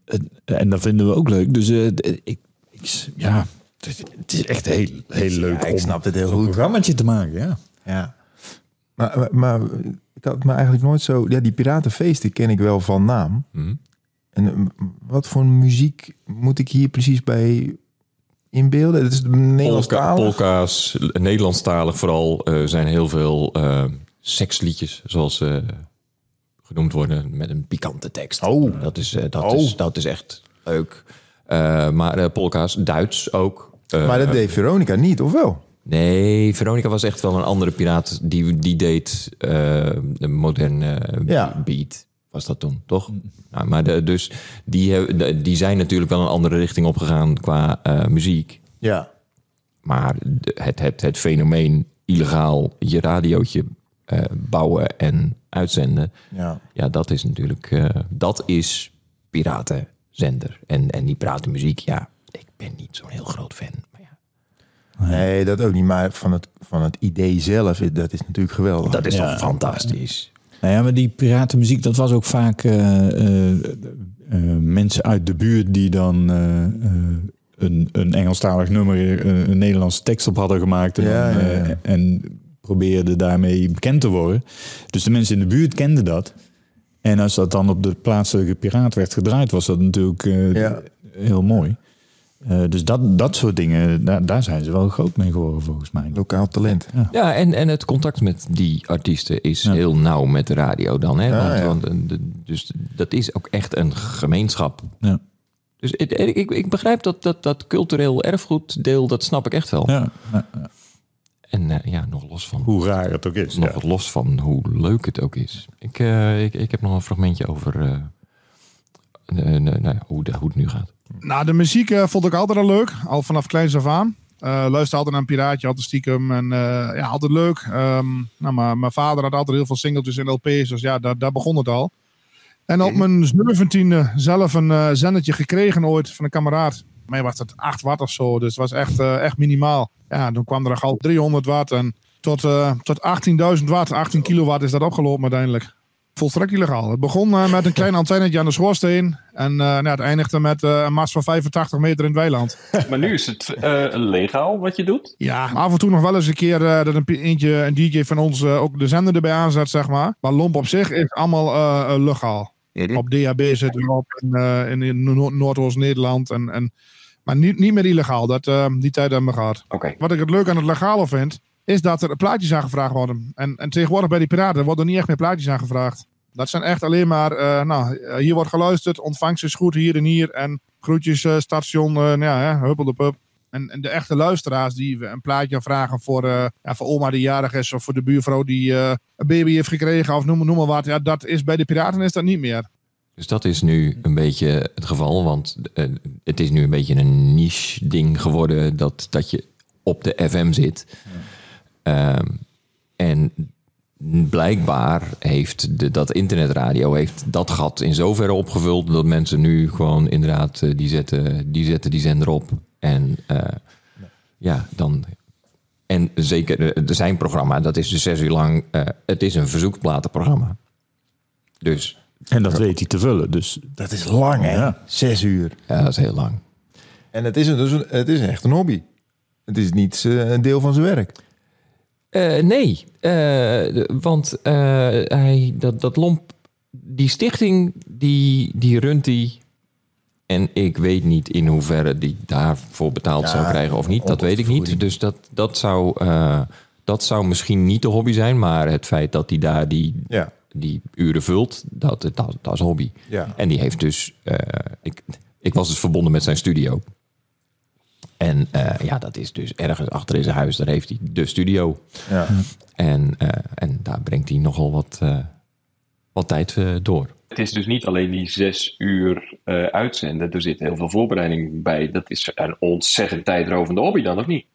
het 0.05 0.21
en 0.45 0.69
dat 0.69 0.81
vinden 0.81 1.07
we 1.07 1.15
ook 1.15 1.29
leuk. 1.29 1.53
Dus 1.53 1.69
eh, 1.69 1.85
ik, 1.85 2.39
ik, 2.69 3.09
ja, 3.15 3.45
het, 3.85 4.03
het 4.17 4.33
is 4.33 4.45
echt 4.45 4.65
heel, 4.65 4.89
heel 5.07 5.39
leuk 5.39 5.63
ik 5.63 5.79
snap 5.79 6.03
het 6.03 6.15
heel 6.15 6.31
goed. 6.31 6.43
programmaatje 6.43 6.93
te 6.93 7.03
maken. 7.03 7.33
Ja. 7.33 7.57
Ja. 7.85 8.15
Maar, 8.93 9.17
maar, 9.19 9.29
maar 9.31 9.61
ik 10.13 10.23
had 10.23 10.43
me 10.43 10.51
eigenlijk 10.53 10.83
nooit 10.83 11.01
zo... 11.01 11.25
Ja, 11.29 11.39
die 11.39 11.51
piratenfeesten 11.51 12.33
ken 12.33 12.49
ik 12.49 12.59
wel 12.59 12.79
van 12.79 13.05
naam. 13.05 13.45
Mhm. 13.51 13.73
En 14.29 14.47
eh, 14.47 14.85
wat 15.07 15.27
voor 15.27 15.45
muziek 15.45 16.15
moet 16.25 16.59
ik 16.59 16.69
hier 16.69 16.89
precies 16.89 17.23
bij 17.23 17.75
inbeelden? 18.49 19.03
Het 19.03 19.13
is 19.13 19.21
Polka, 19.21 19.37
Nederlandstalig? 19.37 20.35
polka's, 20.35 20.97
Nederlandstalig 21.13 21.97
vooral, 21.97 22.43
eh, 22.43 22.65
zijn 22.65 22.87
heel 22.87 23.09
veel 23.09 23.51
eh, 23.53 23.83
seksliedjes, 24.19 25.01
zoals 25.05 25.35
ze 25.37 25.63
genoemd 26.63 26.91
worden, 26.93 27.37
met 27.37 27.49
een 27.49 27.65
pikante 27.67 28.11
tekst. 28.11 28.43
Oh. 28.43 28.81
Dat 28.81 28.97
is, 28.97 29.13
eh, 29.15 29.25
dat 29.29 29.43
Oh. 29.43 29.59
is, 29.59 29.75
dat 29.75 29.97
is 29.97 30.05
echt 30.05 30.41
leuk. 30.63 31.03
Eh, 31.47 31.89
maar 31.89 32.17
eh, 32.17 32.31
polka's, 32.33 32.75
Duits 32.75 33.33
ook. 33.33 33.71
Eh, 33.87 34.07
Maar 34.07 34.19
dat 34.19 34.31
deed 34.31 34.51
Veronica 34.51 34.95
niet, 34.95 35.21
of 35.21 35.31
wel? 35.31 35.65
Nee, 35.83 36.55
Veronica 36.55 36.89
was 36.89 37.03
echt 37.03 37.21
wel 37.21 37.35
een 37.37 37.43
andere 37.43 37.71
piraat. 37.71 38.19
Die, 38.21 38.55
die 38.59 38.75
deed 38.75 39.29
de 39.37 40.27
moderne 40.27 41.01
Ja. 41.25 41.61
beat. 41.65 42.05
Was 42.31 42.45
dat 42.45 42.59
toen, 42.59 42.81
toch? 42.85 43.11
Nou, 43.51 43.67
maar 43.67 43.83
de, 43.83 44.03
dus 44.03 44.31
die, 44.65 45.15
die 45.41 45.55
zijn 45.55 45.77
natuurlijk 45.77 46.09
wel 46.09 46.21
een 46.21 46.27
andere 46.27 46.57
richting 46.57 46.85
opgegaan 46.87 47.33
qua 47.37 47.79
muziek. 48.09 48.61
Ja. 48.77 49.09
Maar 49.81 50.15
het, 50.53 50.79
het, 50.79 51.01
het 51.01 51.17
fenomeen 51.17 51.87
illegaal 52.05 52.73
je 52.79 53.01
radiootje 53.01 53.65
bouwen 54.33 54.97
en 54.97 55.35
uitzenden... 55.49 56.11
Ja. 56.35 56.59
ja, 56.73 56.89
dat 56.89 57.11
is 57.11 57.23
natuurlijk... 57.23 57.71
eh, 57.71 57.85
dat 58.09 58.43
is 58.45 58.91
piratenzender. 60.17 60.59
En, 60.67 60.89
en 60.89 61.05
die 61.05 61.15
piratenmuziek, 61.15 61.79
ja... 61.79 62.09
Ik 62.31 62.45
ben 62.57 62.71
niet 62.77 62.89
zo'n 62.91 63.09
heel 63.09 63.23
groot 63.23 63.53
fan. 63.53 63.67
Maar 63.91 64.01
ja, 64.01 65.05
Nee, 65.07 65.45
dat 65.45 65.61
ook 65.61 65.73
niet. 65.73 65.83
Maar 65.83 66.11
van 66.11 66.31
het, 66.31 66.47
van 66.59 66.81
het 66.81 66.97
idee 66.99 67.39
zelf, 67.39 67.77
dat 67.79 68.13
is 68.13 68.19
natuurlijk 68.27 68.55
geweldig. 68.55 68.91
dat 68.91 69.05
is 69.05 69.15
Ja. 69.15 69.29
toch 69.29 69.39
fantastisch. 69.39 70.31
Nou 70.61 70.73
ja, 70.73 70.81
maar 70.81 70.93
die 70.93 71.09
piratenmuziek, 71.09 71.83
dat 71.83 71.95
was 71.95 72.11
ook 72.11 72.23
vaak 72.23 72.63
eh, 72.63 73.07
eh, 73.07 73.51
eh, 74.29 74.57
mensen 74.59 75.03
uit 75.03 75.25
de 75.25 75.35
buurt 75.35 75.73
die 75.73 75.89
dan 75.89 76.29
eh, 76.31 76.63
eh, 76.63 76.71
een, 77.55 77.89
een 77.91 78.13
Engelstalig 78.13 78.69
nummer, 78.69 79.25
een 79.49 79.57
Nederlandse 79.57 80.03
tekst 80.03 80.27
op 80.27 80.35
hadden 80.35 80.59
gemaakt. 80.59 80.97
En, 80.97 81.03
Ja, 81.03 81.33
dan, 81.33 81.41
ja, 81.43 81.49
eh, 81.49 81.67
ja. 81.67 81.79
en 81.81 82.21
probeerden 82.61 83.17
daarmee 83.17 83.69
bekend 83.71 84.01
te 84.01 84.07
worden. 84.07 84.43
Dus 84.89 85.03
de 85.03 85.09
mensen 85.09 85.33
in 85.41 85.41
de 85.49 85.55
buurt 85.55 85.73
kenden 85.73 86.05
dat. 86.05 86.33
En 87.01 87.19
als 87.19 87.35
dat 87.35 87.51
dan 87.51 87.69
op 87.69 87.83
de 87.83 87.93
plaatselijke 88.01 88.55
piraat 88.55 88.93
werd 88.95 89.13
gedraaid, 89.13 89.51
was 89.51 89.65
dat 89.65 89.79
natuurlijk 89.79 90.25
eh, 90.25 90.53
Ja. 90.53 90.79
heel 91.11 91.41
mooi. 91.43 91.75
Eh, 92.47 92.61
dus 92.69 92.83
dat, 92.83 93.17
dat 93.17 93.35
soort 93.35 93.55
dingen, 93.55 94.05
daar, 94.05 94.25
daar 94.25 94.43
zijn 94.43 94.63
ze 94.63 94.71
wel 94.71 94.89
groot 94.89 95.17
mee 95.17 95.31
geworden 95.31 95.61
volgens 95.61 95.91
mij. 95.91 96.11
Lokaal 96.13 96.47
talent. 96.47 96.87
Ja, 97.11 97.33
en, 97.35 97.53
en 97.53 97.67
het 97.67 97.85
contact 97.85 98.21
met 98.21 98.47
die 98.49 98.87
artiesten 98.87 99.41
is 99.41 99.61
Ja. 99.63 99.71
heel 99.73 99.95
nauw 99.95 100.25
met 100.25 100.47
de 100.47 100.53
radio 100.53 100.97
dan. 100.97 101.19
Hè? 101.19 101.27
Ja, 101.27 101.37
want, 101.47 101.59
ja. 101.59 101.65
want, 101.65 101.85
eh, 101.85 101.91
de- 102.07 102.31
dus 102.45 102.71
dat 102.95 103.13
is 103.13 103.35
ook 103.35 103.47
echt 103.51 103.77
een 103.77 103.95
gemeenschap. 103.95 104.81
Ja. 104.99 105.19
Dus 105.79 105.91
ik, 105.91 106.11
ik, 106.11 106.51
ik 106.51 106.69
begrijp 106.69 107.03
dat, 107.03 107.23
dat, 107.23 107.43
dat 107.43 107.67
cultureel 107.67 108.23
erfgoeddeel, 108.23 109.07
dat 109.07 109.23
snap 109.23 109.45
ik 109.45 109.53
echt 109.53 109.69
wel. 109.69 109.89
Ja, 109.89 110.09
ja, 110.33 110.45
ja. 110.53 110.69
En 111.49 111.71
eh, 111.71 111.91
ja, 111.91 112.05
nog 112.05 112.29
los 112.29 112.47
van 112.47 112.61
Hoe 112.61 112.85
raar 112.85 113.11
het 113.11 113.27
ook 113.27 113.35
is. 113.35 113.55
nog 113.55 113.67
ja. 113.67 113.73
wat 113.73 113.83
los 113.83 114.11
van 114.11 114.39
hoe 114.39 114.61
leuk 114.71 115.05
het 115.05 115.21
ook 115.21 115.35
is. 115.35 115.67
Ik, 115.79 115.99
eh, 115.99 116.43
ik, 116.43 116.53
ik 116.53 116.71
heb 116.71 116.81
nog 116.81 116.93
een 116.93 117.01
fragmentje 117.01 117.47
over 117.47 118.01
nou 119.25 119.81
ja, 119.81 120.01
hoe, 120.05 120.23
de, 120.23 120.33
hoe 120.37 120.47
het 120.47 120.55
nu 120.57 120.69
gaat. 120.69 120.93
Nou, 121.19 121.45
de 121.45 121.53
muziek 121.53 121.93
vond 121.93 122.25
ik 122.25 122.33
altijd 122.33 122.57
al 122.57 122.65
leuk, 122.65 122.93
al 123.05 123.21
vanaf 123.21 123.45
kleins 123.45 123.75
af 123.75 123.85
aan. 123.85 124.15
Eh 124.39 124.65
luister 124.69 124.97
altijd 124.97 125.15
naar 125.15 125.19
een 125.19 125.35
piraatje, 125.35 125.67
altijd 125.67 125.85
stiekem. 125.85 126.31
En 126.31 126.51
eh, 126.51 126.89
ja, 126.95 127.07
altijd 127.07 127.31
leuk. 127.31 127.67
Ehm, 127.71 128.07
nou, 128.37 128.53
maar 128.53 128.77
mijn 128.77 128.91
vader 128.91 129.23
had 129.23 129.33
altijd 129.33 129.57
heel 129.57 129.65
veel 129.65 129.75
singeltjes 129.75 130.17
en 130.17 130.29
LP's, 130.29 130.69
dus 130.69 130.81
ja, 130.81 130.99
daar, 130.99 131.17
daar 131.17 131.31
begon 131.31 131.57
het 131.57 131.67
al. 131.67 131.91
En 132.65 132.81
op 132.81 132.93
mijn 132.93 133.25
17e 133.25 134.15
zelf 134.15 134.53
een 134.53 134.97
zendertje 134.97 135.33
gekregen 135.33 135.85
ooit 135.85 136.11
van 136.11 136.25
een 136.25 136.31
kameraad. 136.31 136.83
Mij 137.09 137.23
was 137.23 137.39
het 137.39 137.53
8 137.55 137.81
watt 137.81 138.01
of 138.01 138.09
zo, 138.11 138.39
dus 138.39 138.55
het 138.55 138.57
was 138.57 138.71
echt, 138.71 138.99
eh, 138.99 139.23
echt 139.23 139.37
minimaal. 139.37 139.91
Ja, 140.09 140.31
toen 140.31 140.43
kwam 140.43 140.65
er 140.65 140.79
al 140.79 140.95
300 140.97 141.45
watt 141.45 141.71
en 141.71 141.95
tot, 142.19 142.43
eh, 142.43 142.71
tot 142.83 143.01
18.000 143.01 143.69
watt, 143.69 143.91
18 143.91 144.21
kilowatt 144.21 144.63
is 144.63 144.71
dat 144.71 144.81
opgelopen 144.81 145.21
uiteindelijk. 145.21 145.75
Volstrekt 146.13 146.51
illegaal. 146.51 146.89
Het 146.91 146.99
begon 146.99 147.33
eh, 147.33 147.51
met 147.51 147.65
een 147.65 147.73
klein 147.73 147.95
antennetje 148.01 148.39
aan 148.39 148.45
de 148.45 148.51
schoorsteen. 148.51 149.17
En 149.33 149.51
eh, 149.51 149.57
nou, 149.57 149.87
het 149.87 149.99
eindigde 149.99 150.39
met 150.39 150.63
eh, 150.63 150.83
een 150.85 150.93
mast 150.93 151.13
van 151.13 151.23
85 151.23 151.79
meter 151.79 151.99
in 151.99 152.05
het 152.05 152.19
weiland. 152.19 152.57
Maar 152.89 152.99
nu 152.99 153.13
is 153.13 153.25
het 153.25 153.53
eh, 153.53 153.85
legaal 153.91 154.59
wat 154.59 154.75
je 154.75 154.83
doet. 154.83 155.15
Ja, 155.17 155.49
af 155.53 155.71
en 155.71 155.77
toe 155.77 155.89
nog 155.89 156.01
wel 156.01 156.15
eens 156.15 156.27
een 156.27 156.33
keer 156.33 156.65
eh, 156.65 156.85
dat 156.85 156.95
een, 156.95 157.03
eentje, 157.05 157.53
een 157.53 157.73
DJ 157.73 158.03
van 158.03 158.17
ons 158.17 158.43
ook 158.43 158.79
de 158.79 158.87
zender 158.87 159.15
erbij 159.15 159.31
aanzet, 159.31 159.69
zeg 159.69 159.87
maar. 159.87 160.15
Maar 160.21 160.31
Lomp 160.31 160.55
op 160.55 160.67
zich 160.67 160.91
is 160.91 161.09
allemaal 161.09 161.99
legaal. 161.99 162.53
Op 162.95 163.09
DHB 163.09 163.55
zitten 163.55 163.81
we 163.81 163.91
op 163.91 164.21
in, 164.21 164.33
eh, 164.33 164.71
in, 164.71 165.03
Noordoost-Nederland. 165.37 166.31
En, 166.31 166.49
en, 166.49 166.71
maar 167.23 167.35
niet, 167.35 167.59
niet 167.59 167.73
meer 167.73 167.85
illegaal. 167.85 168.27
Dat, 168.27 168.47
eh, 168.47 168.65
die 168.79 168.91
tijd 168.91 169.11
hebben 169.11 169.29
we 169.29 169.35
gehad. 169.35 169.65
Wat 169.97 170.11
ik 170.11 170.19
het 170.19 170.29
leuk 170.29 170.49
aan 170.49 170.55
het 170.55 170.65
legale 170.65 171.07
vind, 171.07 171.39
is 171.63 171.81
dat 171.81 172.01
er 172.01 172.15
plaatjes 172.15 172.53
aangevraagd 172.53 172.93
worden. 172.93 173.31
En, 173.35 173.55
en 173.55 173.69
tegenwoordig 173.69 174.09
bij 174.09 174.19
die 174.19 174.27
piraten 174.27 174.63
worden 174.63 174.85
er 174.85 174.89
niet 174.89 174.99
echt 174.99 175.07
meer 175.07 175.17
plaatjes 175.17 175.49
aangevraagd. 175.49 176.07
Dat 176.33 176.49
zijn 176.49 176.63
echt 176.63 176.83
alleen 176.83 177.07
maar, 177.07 177.31
eh, 177.31 177.63
nou, 177.63 177.97
hier 178.21 178.33
wordt 178.33 178.49
geluisterd, 178.49 178.99
ontvangst 178.99 179.43
is 179.43 179.53
goed 179.53 179.73
hier 179.73 179.95
en 179.95 180.03
hier. 180.03 180.29
En 180.29 180.61
groetjes, 180.79 181.27
station, 181.37 181.93
nou 181.93 182.23
ja, 182.23 182.39
hè, 182.39 182.67
huppel 182.67 182.85
de 182.85 182.93
pup. 182.93 183.15
En, 183.49 183.69
en 183.69 183.81
de 183.81 183.89
echte 183.89 184.15
luisteraars 184.15 184.73
die 184.73 185.05
een 185.05 185.21
plaatje 185.21 185.61
vragen 185.61 185.99
voor, 186.01 186.23
eh, 186.23 186.45
ja, 186.63 186.75
voor 186.75 186.87
oma 186.87 187.09
die 187.09 187.21
jarig 187.21 187.53
is. 187.53 187.73
Of 187.73 187.83
voor 187.83 187.93
de 187.93 188.03
buurvrouw 188.03 188.43
die 188.43 188.73
eh, 188.73 188.93
een 189.15 189.27
baby 189.27 189.53
heeft 189.53 189.67
gekregen. 189.67 190.15
Of 190.15 190.25
noem, 190.25 190.45
noem 190.45 190.57
maar 190.57 190.65
wat. 190.65 190.85
Ja, 190.85 190.99
dat 190.99 191.25
is, 191.25 191.43
bij 191.43 191.55
de 191.55 191.65
piraten 191.65 192.01
is 192.01 192.11
dat 192.11 192.23
niet 192.23 192.39
meer. 192.39 192.69
Dus 193.15 193.27
dat 193.27 193.45
is 193.45 193.61
nu 193.61 193.97
een 194.01 194.13
beetje 194.13 194.71
het 194.75 194.85
geval, 194.85 195.23
want 195.23 195.57
eh, 195.73 195.85
het 196.23 196.39
is 196.39 196.49
nu 196.49 196.63
een 196.63 196.69
beetje 196.69 196.95
een 196.95 197.35
niche 197.35 197.87
ding 197.87 198.21
geworden 198.21 198.75
dat, 198.75 199.07
dat 199.09 199.29
je 199.29 199.45
op 199.83 200.03
de 200.03 200.29
FM 200.29 200.51
zit. 200.51 200.85
Ehm, 201.83 202.25
en 202.95 203.31
blijkbaar 204.29 205.09
heeft 205.19 205.79
de, 205.79 205.91
dat 205.91 206.11
internetradio 206.11 206.93
heeft 206.93 207.23
dat 207.25 207.51
gat 207.51 207.81
in 207.81 207.93
zoverre 207.93 208.33
opgevuld 208.33 208.87
dat 208.87 209.05
mensen 209.05 209.41
nu 209.41 209.69
gewoon 209.69 210.09
inderdaad 210.09 210.77
die 210.77 210.87
zetten 210.87 211.51
die, 211.51 211.65
zetten 211.65 211.91
die 211.91 211.99
zender 211.99 212.29
op 212.29 212.51
en 212.79 213.17
eh, 213.27 213.41
ja 214.37 214.67
dan 214.75 215.03
en 215.85 216.11
zeker 216.15 216.73
eh, 216.73 216.83
zijn 216.85 217.17
programma 217.17 217.59
dat 217.59 217.77
is 217.77 217.89
dus 217.89 218.01
zes 218.01 218.19
uur 218.19 218.29
lang 218.29 218.63
eh, 218.71 218.85
het 219.05 219.23
is 219.23 219.35
een 219.35 219.47
verzoekplatenprogramma 219.47 220.55
dus 221.59 221.97
En 222.27 222.43
dat 222.43 222.57
weet 222.57 222.79
hij 222.79 222.87
te 222.87 222.99
vullen. 222.99 223.31
Dus 223.31 223.59
Dat 223.75 223.91
is 223.91 224.03
lang, 224.03 224.43
hè? 224.43 224.53
Ja. 224.53 224.81
Zes 224.85 225.23
uur. 225.23 225.51
ja 225.67 225.79
dat 225.79 225.87
is 225.87 225.97
heel 225.97 226.13
lang 226.13 226.39
En 227.11 227.23
het 227.23 227.37
is, 227.37 227.47
een, 227.47 227.57
dus 227.57 227.71
een, 227.71 227.85
het 227.89 228.09
is 228.09 228.19
echt 228.19 228.43
een 228.43 228.51
hobby. 228.51 228.81
Het 229.45 229.57
is 229.57 229.71
niet 229.71 230.03
eh, 230.05 230.31
een 230.31 230.41
deel 230.41 230.59
van 230.59 230.73
zijn 230.73 230.85
werk. 230.85 231.11
Eh, 232.09 232.43
nee, 232.43 232.85
eh, 232.99 233.83
want 234.01 234.41
eh, 234.41 234.53
hij, 235.03 235.53
dat, 235.55 235.81
dat 235.81 235.95
lomp, 235.95 236.33
die 236.71 237.09
stichting, 237.09 237.73
die, 237.87 238.51
die 238.55 238.79
runt 238.79 239.05
hij. 239.05 239.39
En 240.27 240.49
ik 240.53 240.77
weet 240.77 241.03
niet 241.03 241.29
in 241.29 241.47
hoeverre 241.47 241.97
die 241.97 242.17
daarvoor 242.25 242.91
betaald 242.91 243.23
Ja, 243.23 243.29
zou 243.29 243.47
krijgen 243.47 243.77
of 243.77 243.87
niet. 243.87 244.07
Dat 244.07 244.21
weet 244.21 244.39
ik 244.39 244.47
niet. 244.47 244.79
Dus 244.79 244.99
dat, 244.99 245.15
dat, 245.31 245.57
zou, 245.57 245.93
eh, 246.05 246.41
dat 246.83 247.03
zou 247.03 247.27
misschien 247.27 247.65
niet 247.65 247.81
de 247.81 247.87
hobby 247.87 248.11
zijn. 248.11 248.39
Maar 248.39 248.69
het 248.69 248.85
feit 248.85 249.11
dat 249.11 249.29
hij 249.29 249.39
daar 249.39 249.67
die, 249.67 250.03
Ja. 250.07 250.31
die 250.51 250.81
uren 250.93 251.21
vult, 251.23 251.63
dat, 251.69 252.01
dat, 252.13 252.37
dat 252.41 252.53
is 252.53 252.59
hobby. 252.59 252.91
Ja. 253.09 253.33
En 253.35 253.47
die 253.47 253.59
heeft 253.59 253.79
dus... 253.79 254.13
eh, 254.23 254.35
ik, 254.81 255.01
ik 255.39 255.53
was 255.53 255.67
dus 255.67 255.79
verbonden 255.79 256.11
met 256.11 256.23
zijn 256.23 256.37
studio. 256.37 256.81
En 258.17 258.47
eh, 258.51 258.85
ja, 258.85 258.97
dat 258.97 259.17
is 259.17 259.31
dus 259.33 259.53
ergens 259.53 259.89
achter 259.89 260.15
in 260.15 260.23
zijn 260.23 260.35
huis. 260.35 260.55
Daar 260.55 260.67
heeft 260.67 260.89
hij 260.89 260.97
de 261.01 261.25
studio. 261.25 261.79
Ja. 262.09 262.27
En, 262.75 263.17
en 263.53 263.79
daar 263.83 264.01
brengt 264.01 264.29
hij 264.29 264.37
nogal 264.37 264.71
wat, 264.71 264.99
wat 266.13 266.27
tijd 266.27 266.55
door. 266.81 267.15
Het 267.27 267.39
is 267.39 267.51
dus 267.51 267.65
niet 267.65 267.85
alleen 267.85 268.11
die 268.11 268.29
zes 268.29 268.75
uur 268.77 269.37
eh, 269.43 269.63
uitzenden. 269.63 270.31
Er 270.31 270.41
zit 270.41 270.59
heel 270.59 270.75
veel 270.75 270.89
voorbereiding 270.89 271.63
bij. 271.63 271.91
Dat 271.91 272.09
is 272.09 272.31
een 272.35 272.55
ontzettend 272.59 273.25
tijdrovende 273.25 273.81
hobby 273.81 274.01
dan, 274.01 274.19
of 274.19 274.25
niet? 274.25 274.45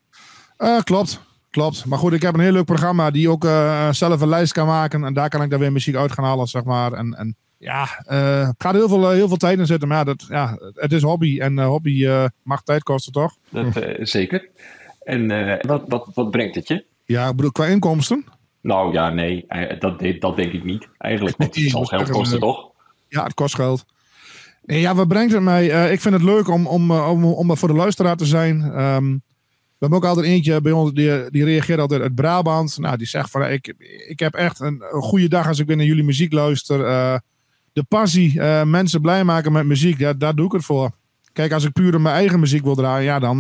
Eh, 0.57 0.81
klopt, 0.81 1.21
klopt. 1.51 1.85
Maar 1.85 1.99
goed, 1.99 2.13
ik 2.13 2.23
heb 2.23 2.35
een 2.35 2.41
heel 2.41 2.53
leuk 2.53 2.65
programma 2.65 3.11
die 3.11 3.31
ook 3.31 3.45
eh, 3.45 3.93
zelf 3.93 4.21
een 4.21 4.29
lijst 4.29 4.53
kan 4.53 4.67
maken. 4.67 5.05
En 5.05 5.15
daar 5.15 5.29
kan 5.29 5.43
ik 5.43 5.51
dan 5.51 5.59
weer 5.59 5.73
muziek 5.73 5.97
uit 5.97 6.13
gaan 6.13 6.25
halen, 6.25 6.47
zeg 6.47 6.65
maar. 6.65 6.93
En, 6.93 7.15
en 7.15 7.37
ja, 7.59 8.03
eh 8.07 8.49
ik 8.49 8.63
ga 8.63 8.69
er 8.69 8.75
heel 8.75 8.89
veel, 8.89 9.11
heel 9.11 9.29
veel 9.29 9.37
tijd 9.37 9.59
in 9.59 9.67
zitten. 9.67 9.89
Maar 9.89 9.99
ja, 9.99 10.05
dat, 10.05 10.27
ja, 10.29 10.59
het 10.75 10.93
is 10.93 11.03
hobby. 11.03 11.39
En 11.39 11.63
hobby 11.63 12.09
mag 12.43 12.63
tijd 12.63 12.83
kosten, 12.83 13.13
toch? 13.13 13.37
Dat, 13.49 13.67
zeker. 14.01 14.49
En 15.05 15.29
wat, 15.67 15.83
wat, 15.87 16.09
wat 16.15 16.31
brengt 16.31 16.55
het 16.55 16.69
je? 16.69 16.85
Ja, 17.05 17.29
ik 17.29 17.37
bedoel, 17.37 17.53
qua 17.53 17.67
inkomsten. 17.67 18.25
Nou 18.63 18.93
ja, 18.93 19.11
nee, 19.11 19.45
eh, 19.49 19.81
dat, 19.81 20.21
dat 20.21 20.37
denk 20.37 20.53
ik 20.53 20.65
niet 20.65 20.89
eigenlijk. 20.99 21.37
Want 21.37 21.55
het 21.55 21.71
zal 21.71 21.85
geld 21.85 22.11
kosten, 22.11 22.41
toch? 22.41 22.71
Ja, 23.09 23.25
het 23.25 23.35
kost 23.35 23.55
geld. 23.55 23.85
Ja, 24.65 24.95
wat 24.95 25.09
brengt 25.09 25.33
het 25.33 25.43
mij? 25.43 25.71
Eh, 25.71 25.93
ik 25.93 26.01
vind 26.01 26.15
het 26.15 26.23
leuk 26.23 26.49
om, 26.49 26.67
om, 26.67 26.91
eh, 26.91 27.11
om, 27.11 27.25
om 27.25 27.57
voor 27.57 27.69
de 27.69 27.75
luisteraar 27.75 28.17
te 28.17 28.27
zijn. 28.27 28.63
Ehm, 28.63 29.11
we 29.13 29.89
hebben 29.89 29.99
ook 29.99 30.05
altijd 30.05 30.27
eentje 30.27 30.61
bij 30.61 30.73
ons, 30.73 30.93
die, 30.93 31.31
die 31.31 31.45
reageert 31.45 31.79
altijd 31.79 32.01
uit 32.01 32.15
Brabant. 32.15 32.79
Nou, 32.79 32.97
die 32.97 33.07
zegt 33.07 33.31
van, 33.31 33.51
ik, 33.51 33.75
ik 34.09 34.19
heb 34.19 34.35
echt 34.35 34.61
een, 34.61 34.85
een 34.91 35.03
goede 35.03 35.29
dag 35.29 35.49
als 35.49 35.59
ik 35.59 35.67
weer 35.67 35.77
naar 35.77 35.87
jullie 35.87 36.05
muziek 36.05 36.33
luister. 36.33 36.79
De 37.73 37.83
passie, 37.89 38.41
mensen 38.65 39.01
blij 39.01 39.25
maken 39.25 39.53
met 39.53 39.67
muziek, 39.67 39.99
ja, 39.99 40.13
daar 40.13 40.35
doe 40.35 40.47
ik 40.47 40.53
het 40.53 40.65
voor. 40.65 40.91
Kijk, 41.33 41.53
als 41.53 41.65
ik 41.65 41.73
puur 41.73 42.01
mijn 42.01 42.15
eigen 42.15 42.41
muziek 42.41 42.65
wil 42.65 42.75
draaien, 42.75 43.05
ja, 43.05 43.19
dan 43.19 43.39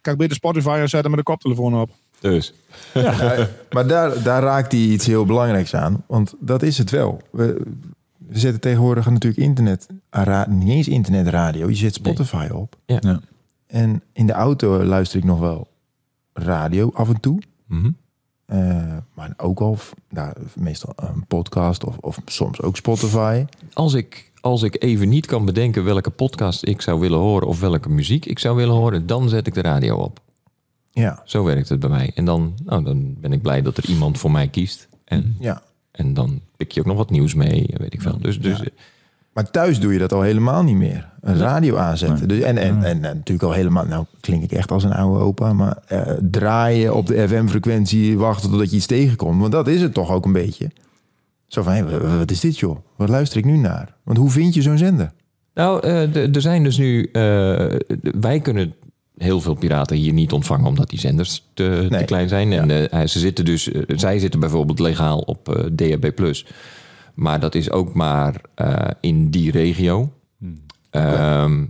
kan 0.00 0.12
ik 0.12 0.18
beter 0.18 0.36
Spotify 0.36 0.84
zetten 0.86 1.10
met 1.10 1.18
de 1.18 1.22
koptelefoon 1.22 1.80
op. 1.80 1.90
Dus 2.20 2.52
Ja, 2.94 3.48
maar 3.70 3.86
daar, 3.86 4.22
daar 4.22 4.42
raakt 4.42 4.72
hij 4.72 4.80
iets 4.80 5.06
heel 5.06 5.24
belangrijks 5.24 5.74
aan. 5.74 6.04
Want 6.06 6.34
dat 6.40 6.62
is 6.62 6.78
het 6.78 6.90
wel. 6.90 7.20
We, 7.30 7.60
we 8.16 8.38
zetten 8.38 8.60
tegenwoordig 8.60 9.10
natuurlijk 9.10 9.42
internet, 9.42 9.86
ra- 10.10 10.46
niet 10.48 10.68
eens 10.68 10.88
internetradio. 10.88 11.68
Je 11.68 11.74
zet 11.74 11.94
Spotify 11.94 12.48
op. 12.52 12.76
Ja. 12.86 12.98
Ja. 13.00 13.20
En 13.66 14.02
in 14.12 14.26
de 14.26 14.32
auto 14.32 14.84
luister 14.84 15.18
ik 15.18 15.24
nog 15.24 15.38
wel 15.38 15.68
radio 16.32 16.90
af 16.94 17.08
en 17.08 17.20
toe. 17.20 17.38
mhm. 17.66 17.90
Eh, 18.46 18.96
maar 19.14 19.32
ook 19.36 19.60
al 19.60 19.78
nou, 20.10 20.32
meestal 20.54 20.92
een 20.96 21.26
podcast 21.26 21.84
of, 21.84 21.96
of 22.00 22.18
soms 22.24 22.62
ook 22.62 22.76
Spotify. 22.76 23.44
als, 23.72 23.94
ik, 23.94 24.30
als 24.40 24.62
ik 24.62 24.82
even 24.82 25.08
niet 25.08 25.26
kan 25.26 25.44
bedenken 25.44 25.84
welke 25.84 26.10
podcast 26.10 26.64
ik 26.66 26.80
zou 26.82 27.00
willen 27.00 27.18
horen 27.18 27.48
of 27.48 27.60
welke 27.60 27.88
muziek 27.88 28.26
ik 28.26 28.38
zou 28.38 28.56
willen 28.56 28.74
horen, 28.74 29.06
dan 29.06 29.28
zet 29.28 29.46
ik 29.46 29.54
de 29.54 29.62
radio 29.62 29.96
op. 29.96 30.20
Ja, 30.98 31.22
Zo 31.24 31.44
werkt 31.44 31.68
het 31.68 31.80
bij 31.80 31.88
mij. 31.90 32.12
En 32.14 32.24
dan, 32.24 32.54
nou, 32.64 32.84
dan 32.84 33.16
ben 33.20 33.32
ik 33.32 33.42
blij 33.42 33.62
dat 33.62 33.76
er 33.76 33.88
iemand 33.88 34.18
voor 34.18 34.30
mij 34.30 34.48
kiest. 34.48 34.88
En, 35.04 35.36
ja. 35.40 35.62
en 35.90 36.14
dan 36.14 36.40
pik 36.56 36.70
je 36.72 36.80
ook 36.80 36.86
nog 36.86 36.96
wat 36.96 37.10
nieuws 37.10 37.34
mee, 37.34 37.70
weet 37.76 37.94
ik 37.94 38.02
veel. 38.02 38.18
Dus, 38.20 38.40
dus 38.40 38.62
Maar 39.32 39.50
thuis 39.50 39.80
doe 39.80 39.92
je 39.92 39.98
dat 39.98 40.12
al 40.12 40.22
helemaal 40.22 40.62
niet 40.62 40.76
meer. 40.76 41.08
Een 41.20 41.36
radio 41.36 41.76
aanzetten. 41.76 42.28
Dus, 42.28 42.40
en, 42.42 42.56
en, 42.58 42.82
en, 42.82 43.00
natuurlijk 43.00 43.42
al 43.42 43.52
helemaal, 43.52 43.86
nou 43.86 44.04
klink 44.20 44.42
ik 44.42 44.52
echt 44.52 44.70
als 44.70 44.84
een 44.84 44.92
oude 44.92 45.24
opa, 45.24 45.52
maar 45.52 45.76
eh, 45.86 46.12
draaien 46.30 46.94
op 46.94 47.06
de 47.06 47.28
FM-frequentie, 47.28 48.18
wachten 48.18 48.50
totdat 48.50 48.70
je 48.70 48.76
iets 48.76 48.86
tegenkomt. 48.86 49.40
Want 49.40 49.52
dat 49.52 49.68
is 49.68 49.80
het 49.80 49.94
toch 49.94 50.10
ook 50.10 50.24
een 50.24 50.32
beetje. 50.32 50.70
Zo 51.46 51.62
van, 51.62 51.72
hé, 51.72 52.18
wat 52.18 52.30
is 52.30 52.40
dit 52.40 52.58
joh? 52.58 52.76
Wat 52.96 53.08
luister 53.08 53.38
ik 53.38 53.44
nu 53.44 53.56
naar? 53.56 53.94
Want 54.02 54.18
hoe 54.18 54.30
vind 54.30 54.54
je 54.54 54.62
zo'n 54.62 54.78
zender? 54.78 55.12
Nou, 55.54 55.80
eh, 55.82 56.34
er 56.34 56.40
zijn 56.40 56.62
dus 56.62 56.76
nu. 56.78 57.04
eh, 57.12 57.74
wij 58.20 58.40
kunnen 58.40 58.74
heel 59.18 59.40
veel 59.40 59.54
piraten 59.54 59.96
hier 59.96 60.12
niet 60.12 60.32
ontvangen 60.32 60.66
omdat 60.66 60.90
die 60.90 60.98
zenders 60.98 61.44
te, 61.54 61.86
te 61.90 62.04
klein 62.04 62.28
zijn. 62.28 62.52
En 62.52 62.90
eh, 62.90 63.06
ze 63.06 63.18
zitten 63.18 63.44
dus, 63.44 63.72
eh, 63.72 63.82
zij 63.96 64.18
zitten 64.18 64.40
bijvoorbeeld 64.40 64.78
legaal 64.78 65.18
op 65.18 65.56
eh 65.56 65.64
DHB. 65.64 66.42
Maar 67.14 67.40
dat 67.40 67.54
is 67.54 67.70
ook 67.70 67.94
maar 67.94 68.40
in 69.00 69.30
die 69.30 69.50
regio. 69.50 70.12
Ehm, 70.90 71.64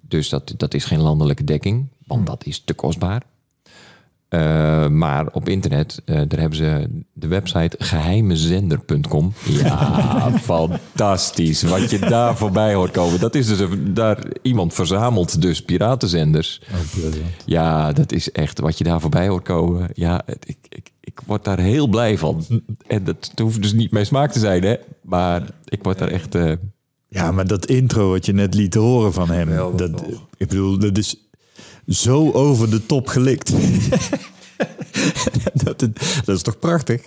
dus 0.00 0.28
dat, 0.28 0.54
dat 0.56 0.74
is 0.74 0.84
geen 0.84 1.00
landelijke 1.00 1.44
dekking, 1.44 1.88
want 2.06 2.26
dat 2.26 2.46
is 2.46 2.60
te 2.64 2.74
kostbaar. 2.74 3.22
Eh, 4.28 4.88
maar 4.88 5.26
op 5.32 5.48
internet, 5.48 6.02
eh, 6.04 6.14
daar 6.28 6.40
hebben 6.40 6.58
ze 6.58 6.88
de 7.12 7.26
website 7.26 7.76
geheimezender.com. 7.78 9.32
Ja, 9.44 10.30
fantastisch. 10.38 11.62
Wat 11.62 11.90
je 11.90 11.98
daar 11.98 12.36
voorbij 12.36 12.74
hoort 12.74 12.90
komen. 12.90 13.20
Dat 13.20 13.34
is 13.34 13.46
dus 13.46 13.58
een, 13.58 13.94
daar, 13.94 14.18
iemand 14.42 14.74
verzamelt 14.74 15.42
dus 15.42 15.62
piratenzenders. 15.62 16.60
Ja, 17.44 17.92
dat 17.92 18.12
is 18.12 18.32
echt 18.32 18.60
wat 18.60 18.78
je 18.78 18.84
daar 18.84 19.00
voorbij 19.00 19.28
hoort 19.28 19.44
komen. 19.44 19.88
Ja, 19.92 20.22
ik, 20.44 20.56
ik, 20.68 20.90
ik 21.00 21.20
word 21.26 21.44
daar 21.44 21.58
heel 21.58 21.86
blij 21.86 22.18
van. 22.18 22.44
En 22.86 23.04
dat 23.04 23.32
hoeft 23.42 23.62
dus 23.62 23.72
niet 23.72 23.90
mijn 23.90 24.06
smaak 24.06 24.32
te 24.32 24.38
zijn, 24.38 24.62
hè? 24.64 24.74
Maar 25.02 25.42
ik 25.64 25.82
word 25.82 25.98
daar 25.98 26.08
echt. 26.08 26.34
eh, 26.34 26.52
Ja, 27.08 27.32
maar 27.32 27.46
dat 27.46 27.66
intro 27.66 28.10
wat 28.10 28.26
je 28.26 28.32
net 28.32 28.54
liet 28.54 28.74
horen 28.74 29.12
van 29.12 29.30
hem, 29.30 29.76
dat, 29.76 30.02
ik 30.36 30.48
bedoel, 30.48 30.78
dat 30.78 30.98
is 30.98 31.27
zo 31.88 32.30
over 32.32 32.70
de 32.70 32.86
top 32.86 33.06
gelikt. 33.08 33.52
dat, 35.64 35.88
is 36.26 36.42
toch 36.42 36.58
prachtig? 36.58 37.02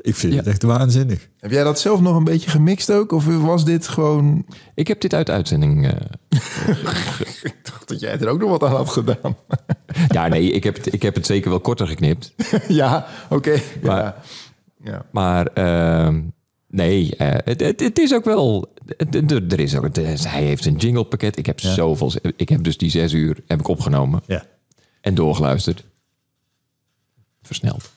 Ik 0.00 0.14
vind 0.14 0.34
het 0.34 0.46
echt 0.46 0.62
waanzinnig. 0.62 1.28
Heb 1.40 1.50
jij 1.50 1.64
dat 1.64 1.80
zelf 1.80 2.00
nog 2.00 2.16
een 2.16 2.24
beetje 2.24 2.50
gemixt 2.50 2.90
ook? 2.92 3.12
Of 3.12 3.24
was 3.26 3.64
dit 3.64 3.88
gewoon... 3.88 4.46
ik 4.74 4.88
heb 4.88 5.00
dit 5.00 5.14
uit 5.14 5.30
uitzending. 5.30 5.86
eh, 5.86 5.92
Ik 7.42 7.56
dacht 7.62 7.88
dat 7.88 8.00
jij 8.00 8.18
er 8.18 8.28
ook 8.28 8.40
nog 8.40 8.50
wat 8.50 8.62
aan 8.62 8.70
had 8.76 8.88
gedaan. 8.90 9.36
ja, 10.08 10.28
nee, 10.28 10.50
ik 10.50 10.64
heb, 10.64 10.76
het, 10.76 10.92
ik 10.92 11.02
heb 11.02 11.14
het 11.14 11.26
zeker 11.26 11.50
wel 11.50 11.60
korter 11.60 11.86
geknipt. 11.86 12.34
ja, 12.68 13.06
oké. 13.30 13.60
Maar- 13.82 13.96
Ja. 14.02 14.14
ja. 14.84 15.04
Maar 15.12 15.46
ehm, 15.46 16.20
nee, 16.74 17.16
eh, 17.16 17.28
het, 17.44 17.60
het, 17.60 17.80
het 17.80 17.98
is 17.98 18.14
ook 18.14 18.24
wel. 18.24 18.72
het- 18.96 19.52
Er 19.52 19.60
is 19.60 19.76
ook, 19.76 19.96
hij 19.96 20.42
heeft 20.42 20.64
een 20.66 20.76
jinglepakket. 20.76 21.38
Ik 21.38 21.46
heb 21.46 21.60
zoveel. 21.60 22.12
Ik 22.36 22.48
heb 22.48 22.62
dus 22.64 22.76
die 22.76 22.90
zes 22.90 23.12
uur 23.12 23.36
heb 23.46 23.60
ik 23.60 23.68
opgenomen 23.68 24.22
Ja. 24.26 24.44
en 25.00 25.14
doorgeluisterd. 25.14 25.84
Versneld. 27.42 27.90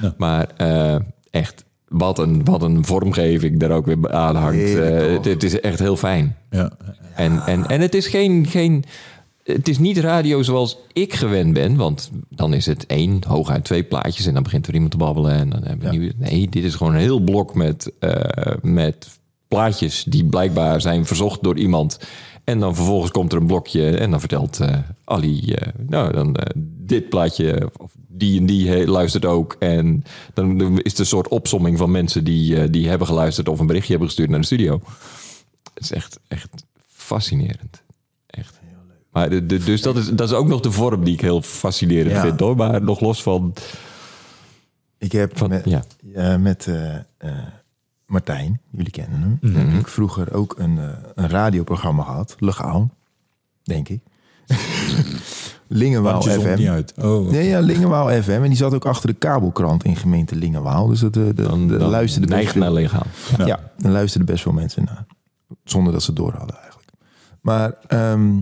Ja. 0.00 0.14
Maar 0.16 0.48
eh, 0.56 0.96
echt, 1.30 1.64
wat 1.88 2.18
een, 2.18 2.44
wat 2.44 2.62
een 2.62 2.84
vormgeving 2.84 3.58
daar 3.60 3.70
ook 3.70 3.86
weer 3.86 4.12
aan 4.12 4.36
hangt. 4.36 4.72
Toch? 4.72 5.24
het, 5.24 5.42
is 5.42 5.60
echt 5.60 5.78
heel 5.78 5.96
fijn. 5.96 6.36
Ja. 6.50 6.72
En, 7.14 7.40
en, 7.46 7.66
en 7.66 7.80
het 7.80 7.94
is 7.94 8.06
geen, 8.06 8.46
geen. 8.46 8.84
Het 9.52 9.68
is 9.68 9.78
niet 9.78 9.98
radio 9.98 10.42
zoals 10.42 10.78
ik 10.92 11.14
gewend 11.14 11.52
ben. 11.52 11.76
Want 11.76 12.10
dan 12.28 12.54
is 12.54 12.66
het 12.66 12.86
één, 12.86 13.20
hooguit 13.26 13.64
twee 13.64 13.82
plaatjes. 13.82 14.26
En 14.26 14.34
dan 14.34 14.42
begint 14.42 14.66
er 14.66 14.74
iemand 14.74 14.90
te 14.90 14.96
babbelen. 14.96 15.32
En 15.32 15.50
dan 15.50 15.62
hebben 15.62 15.90
we 15.90 15.96
nieuwe. 15.96 16.12
Nee, 16.16 16.48
dit 16.48 16.64
is 16.64 16.74
gewoon 16.74 16.94
een 16.94 17.00
heel 17.00 17.20
blok 17.20 17.54
met, 17.54 17.92
eh, 17.98 18.54
met 18.62 19.18
plaatjes 19.48 20.04
die 20.04 20.24
blijkbaar 20.24 20.80
zijn 20.80 21.06
verzocht 21.06 21.42
door 21.42 21.58
iemand. 21.58 21.98
En 22.44 22.58
dan 22.58 22.74
vervolgens 22.74 23.10
komt 23.10 23.32
er 23.32 23.38
een 23.38 23.46
blokje 23.46 23.96
en 23.96 24.10
dan 24.10 24.20
vertelt 24.20 24.60
eh, 24.60 24.76
Ali, 25.04 25.52
eh, 25.52 25.68
nou 25.86 26.12
dan 26.12 26.36
dit 26.64 27.08
plaatje, 27.08 27.70
of 27.76 27.92
die 28.08 28.40
en 28.40 28.46
die 28.46 28.86
luistert 28.86 29.24
ook. 29.24 29.56
En 29.58 30.04
dan 30.34 30.60
is 30.82 30.90
het 30.90 30.98
een 30.98 31.06
soort 31.06 31.28
opsomming 31.28 31.78
van 31.78 31.90
mensen 31.90 32.24
die, 32.24 32.70
die 32.70 32.88
hebben 32.88 33.06
geluisterd 33.06 33.48
of 33.48 33.60
een 33.60 33.66
berichtje 33.66 33.90
hebben 33.90 34.08
gestuurd 34.08 34.30
naar 34.30 34.40
de 34.40 34.46
studio. 34.46 34.80
Het 35.74 35.82
is 35.82 35.92
echt, 35.92 36.18
echt 36.28 36.64
fascinerend. 36.86 37.86
Echt. 39.20 39.30
Maar 39.30 39.40
de, 39.40 39.46
de- 39.46 39.64
dus 39.64 39.82
dat 39.82 39.96
is, 39.96 40.08
dat 40.10 40.28
is 40.28 40.34
ook 40.34 40.46
nog 40.48 40.60
de 40.60 40.70
vorm 40.72 41.04
die 41.04 41.14
ik 41.14 41.20
heel 41.20 41.42
fascinerend 41.42 42.10
Ja. 42.14 42.20
vind 42.20 42.40
hoor. 42.40 42.56
Maar 42.56 42.82
nog 42.82 43.00
los 43.00 43.22
van. 43.22 43.54
Ik 44.98 45.12
heb 45.12 45.38
Van- 45.38 45.48
met, 45.48 45.64
ja. 45.64 45.82
eh, 46.14 46.36
met 46.36 46.66
eh, 47.18 47.30
Martijn, 48.06 48.60
jullie 48.70 48.90
kennen 48.90 49.20
hem, 49.20 49.38
Mhm. 49.40 49.68
heb 49.70 49.80
ik 49.80 49.88
vroeger 49.88 50.34
ook 50.34 50.54
een, 50.58 50.78
eh, 50.78 50.84
een 51.14 51.28
radioprogramma 51.28 52.02
gehad, 52.02 52.36
legaal, 52.38 52.90
denk 53.62 53.88
ik. 53.88 54.00
Lingenwaal 55.66 56.22
FM. 56.22 56.54
niet 56.58 56.68
uit. 56.68 56.92
Oh, 57.02 57.30
Nee, 57.30 57.48
ja, 57.48 57.60
Lingenwaal 57.60 58.22
FM. 58.22 58.30
En 58.30 58.42
die 58.42 58.56
zat 58.56 58.74
ook 58.74 58.86
achter 58.86 59.08
de 59.08 59.14
kabelkrant 59.14 59.84
in 59.84 59.96
gemeente 59.96 60.36
Lingenwaal. 60.36 60.86
Dus 60.86 61.00
dat, 61.00 61.12
de, 61.12 61.34
de, 61.34 61.42
Dan, 61.42 61.66
de 61.68 61.76
dan 61.76 61.88
luisterde 61.90 62.26
best 62.26 62.54
naar 62.54 62.72
legaal. 62.72 63.06
Ja. 63.44 63.60
dan 63.78 63.92
luisterden 63.92 64.28
best 64.30 64.42
veel 64.42 64.52
mensen 64.52 64.84
naar. 64.84 65.06
Zonder 65.64 65.92
dat 65.92 66.02
ze 66.02 66.10
het 66.10 66.18
door 66.18 66.32
hadden 66.38 66.56
eigenlijk. 66.56 66.88
Maar 67.40 67.72
ehm, 67.86 68.40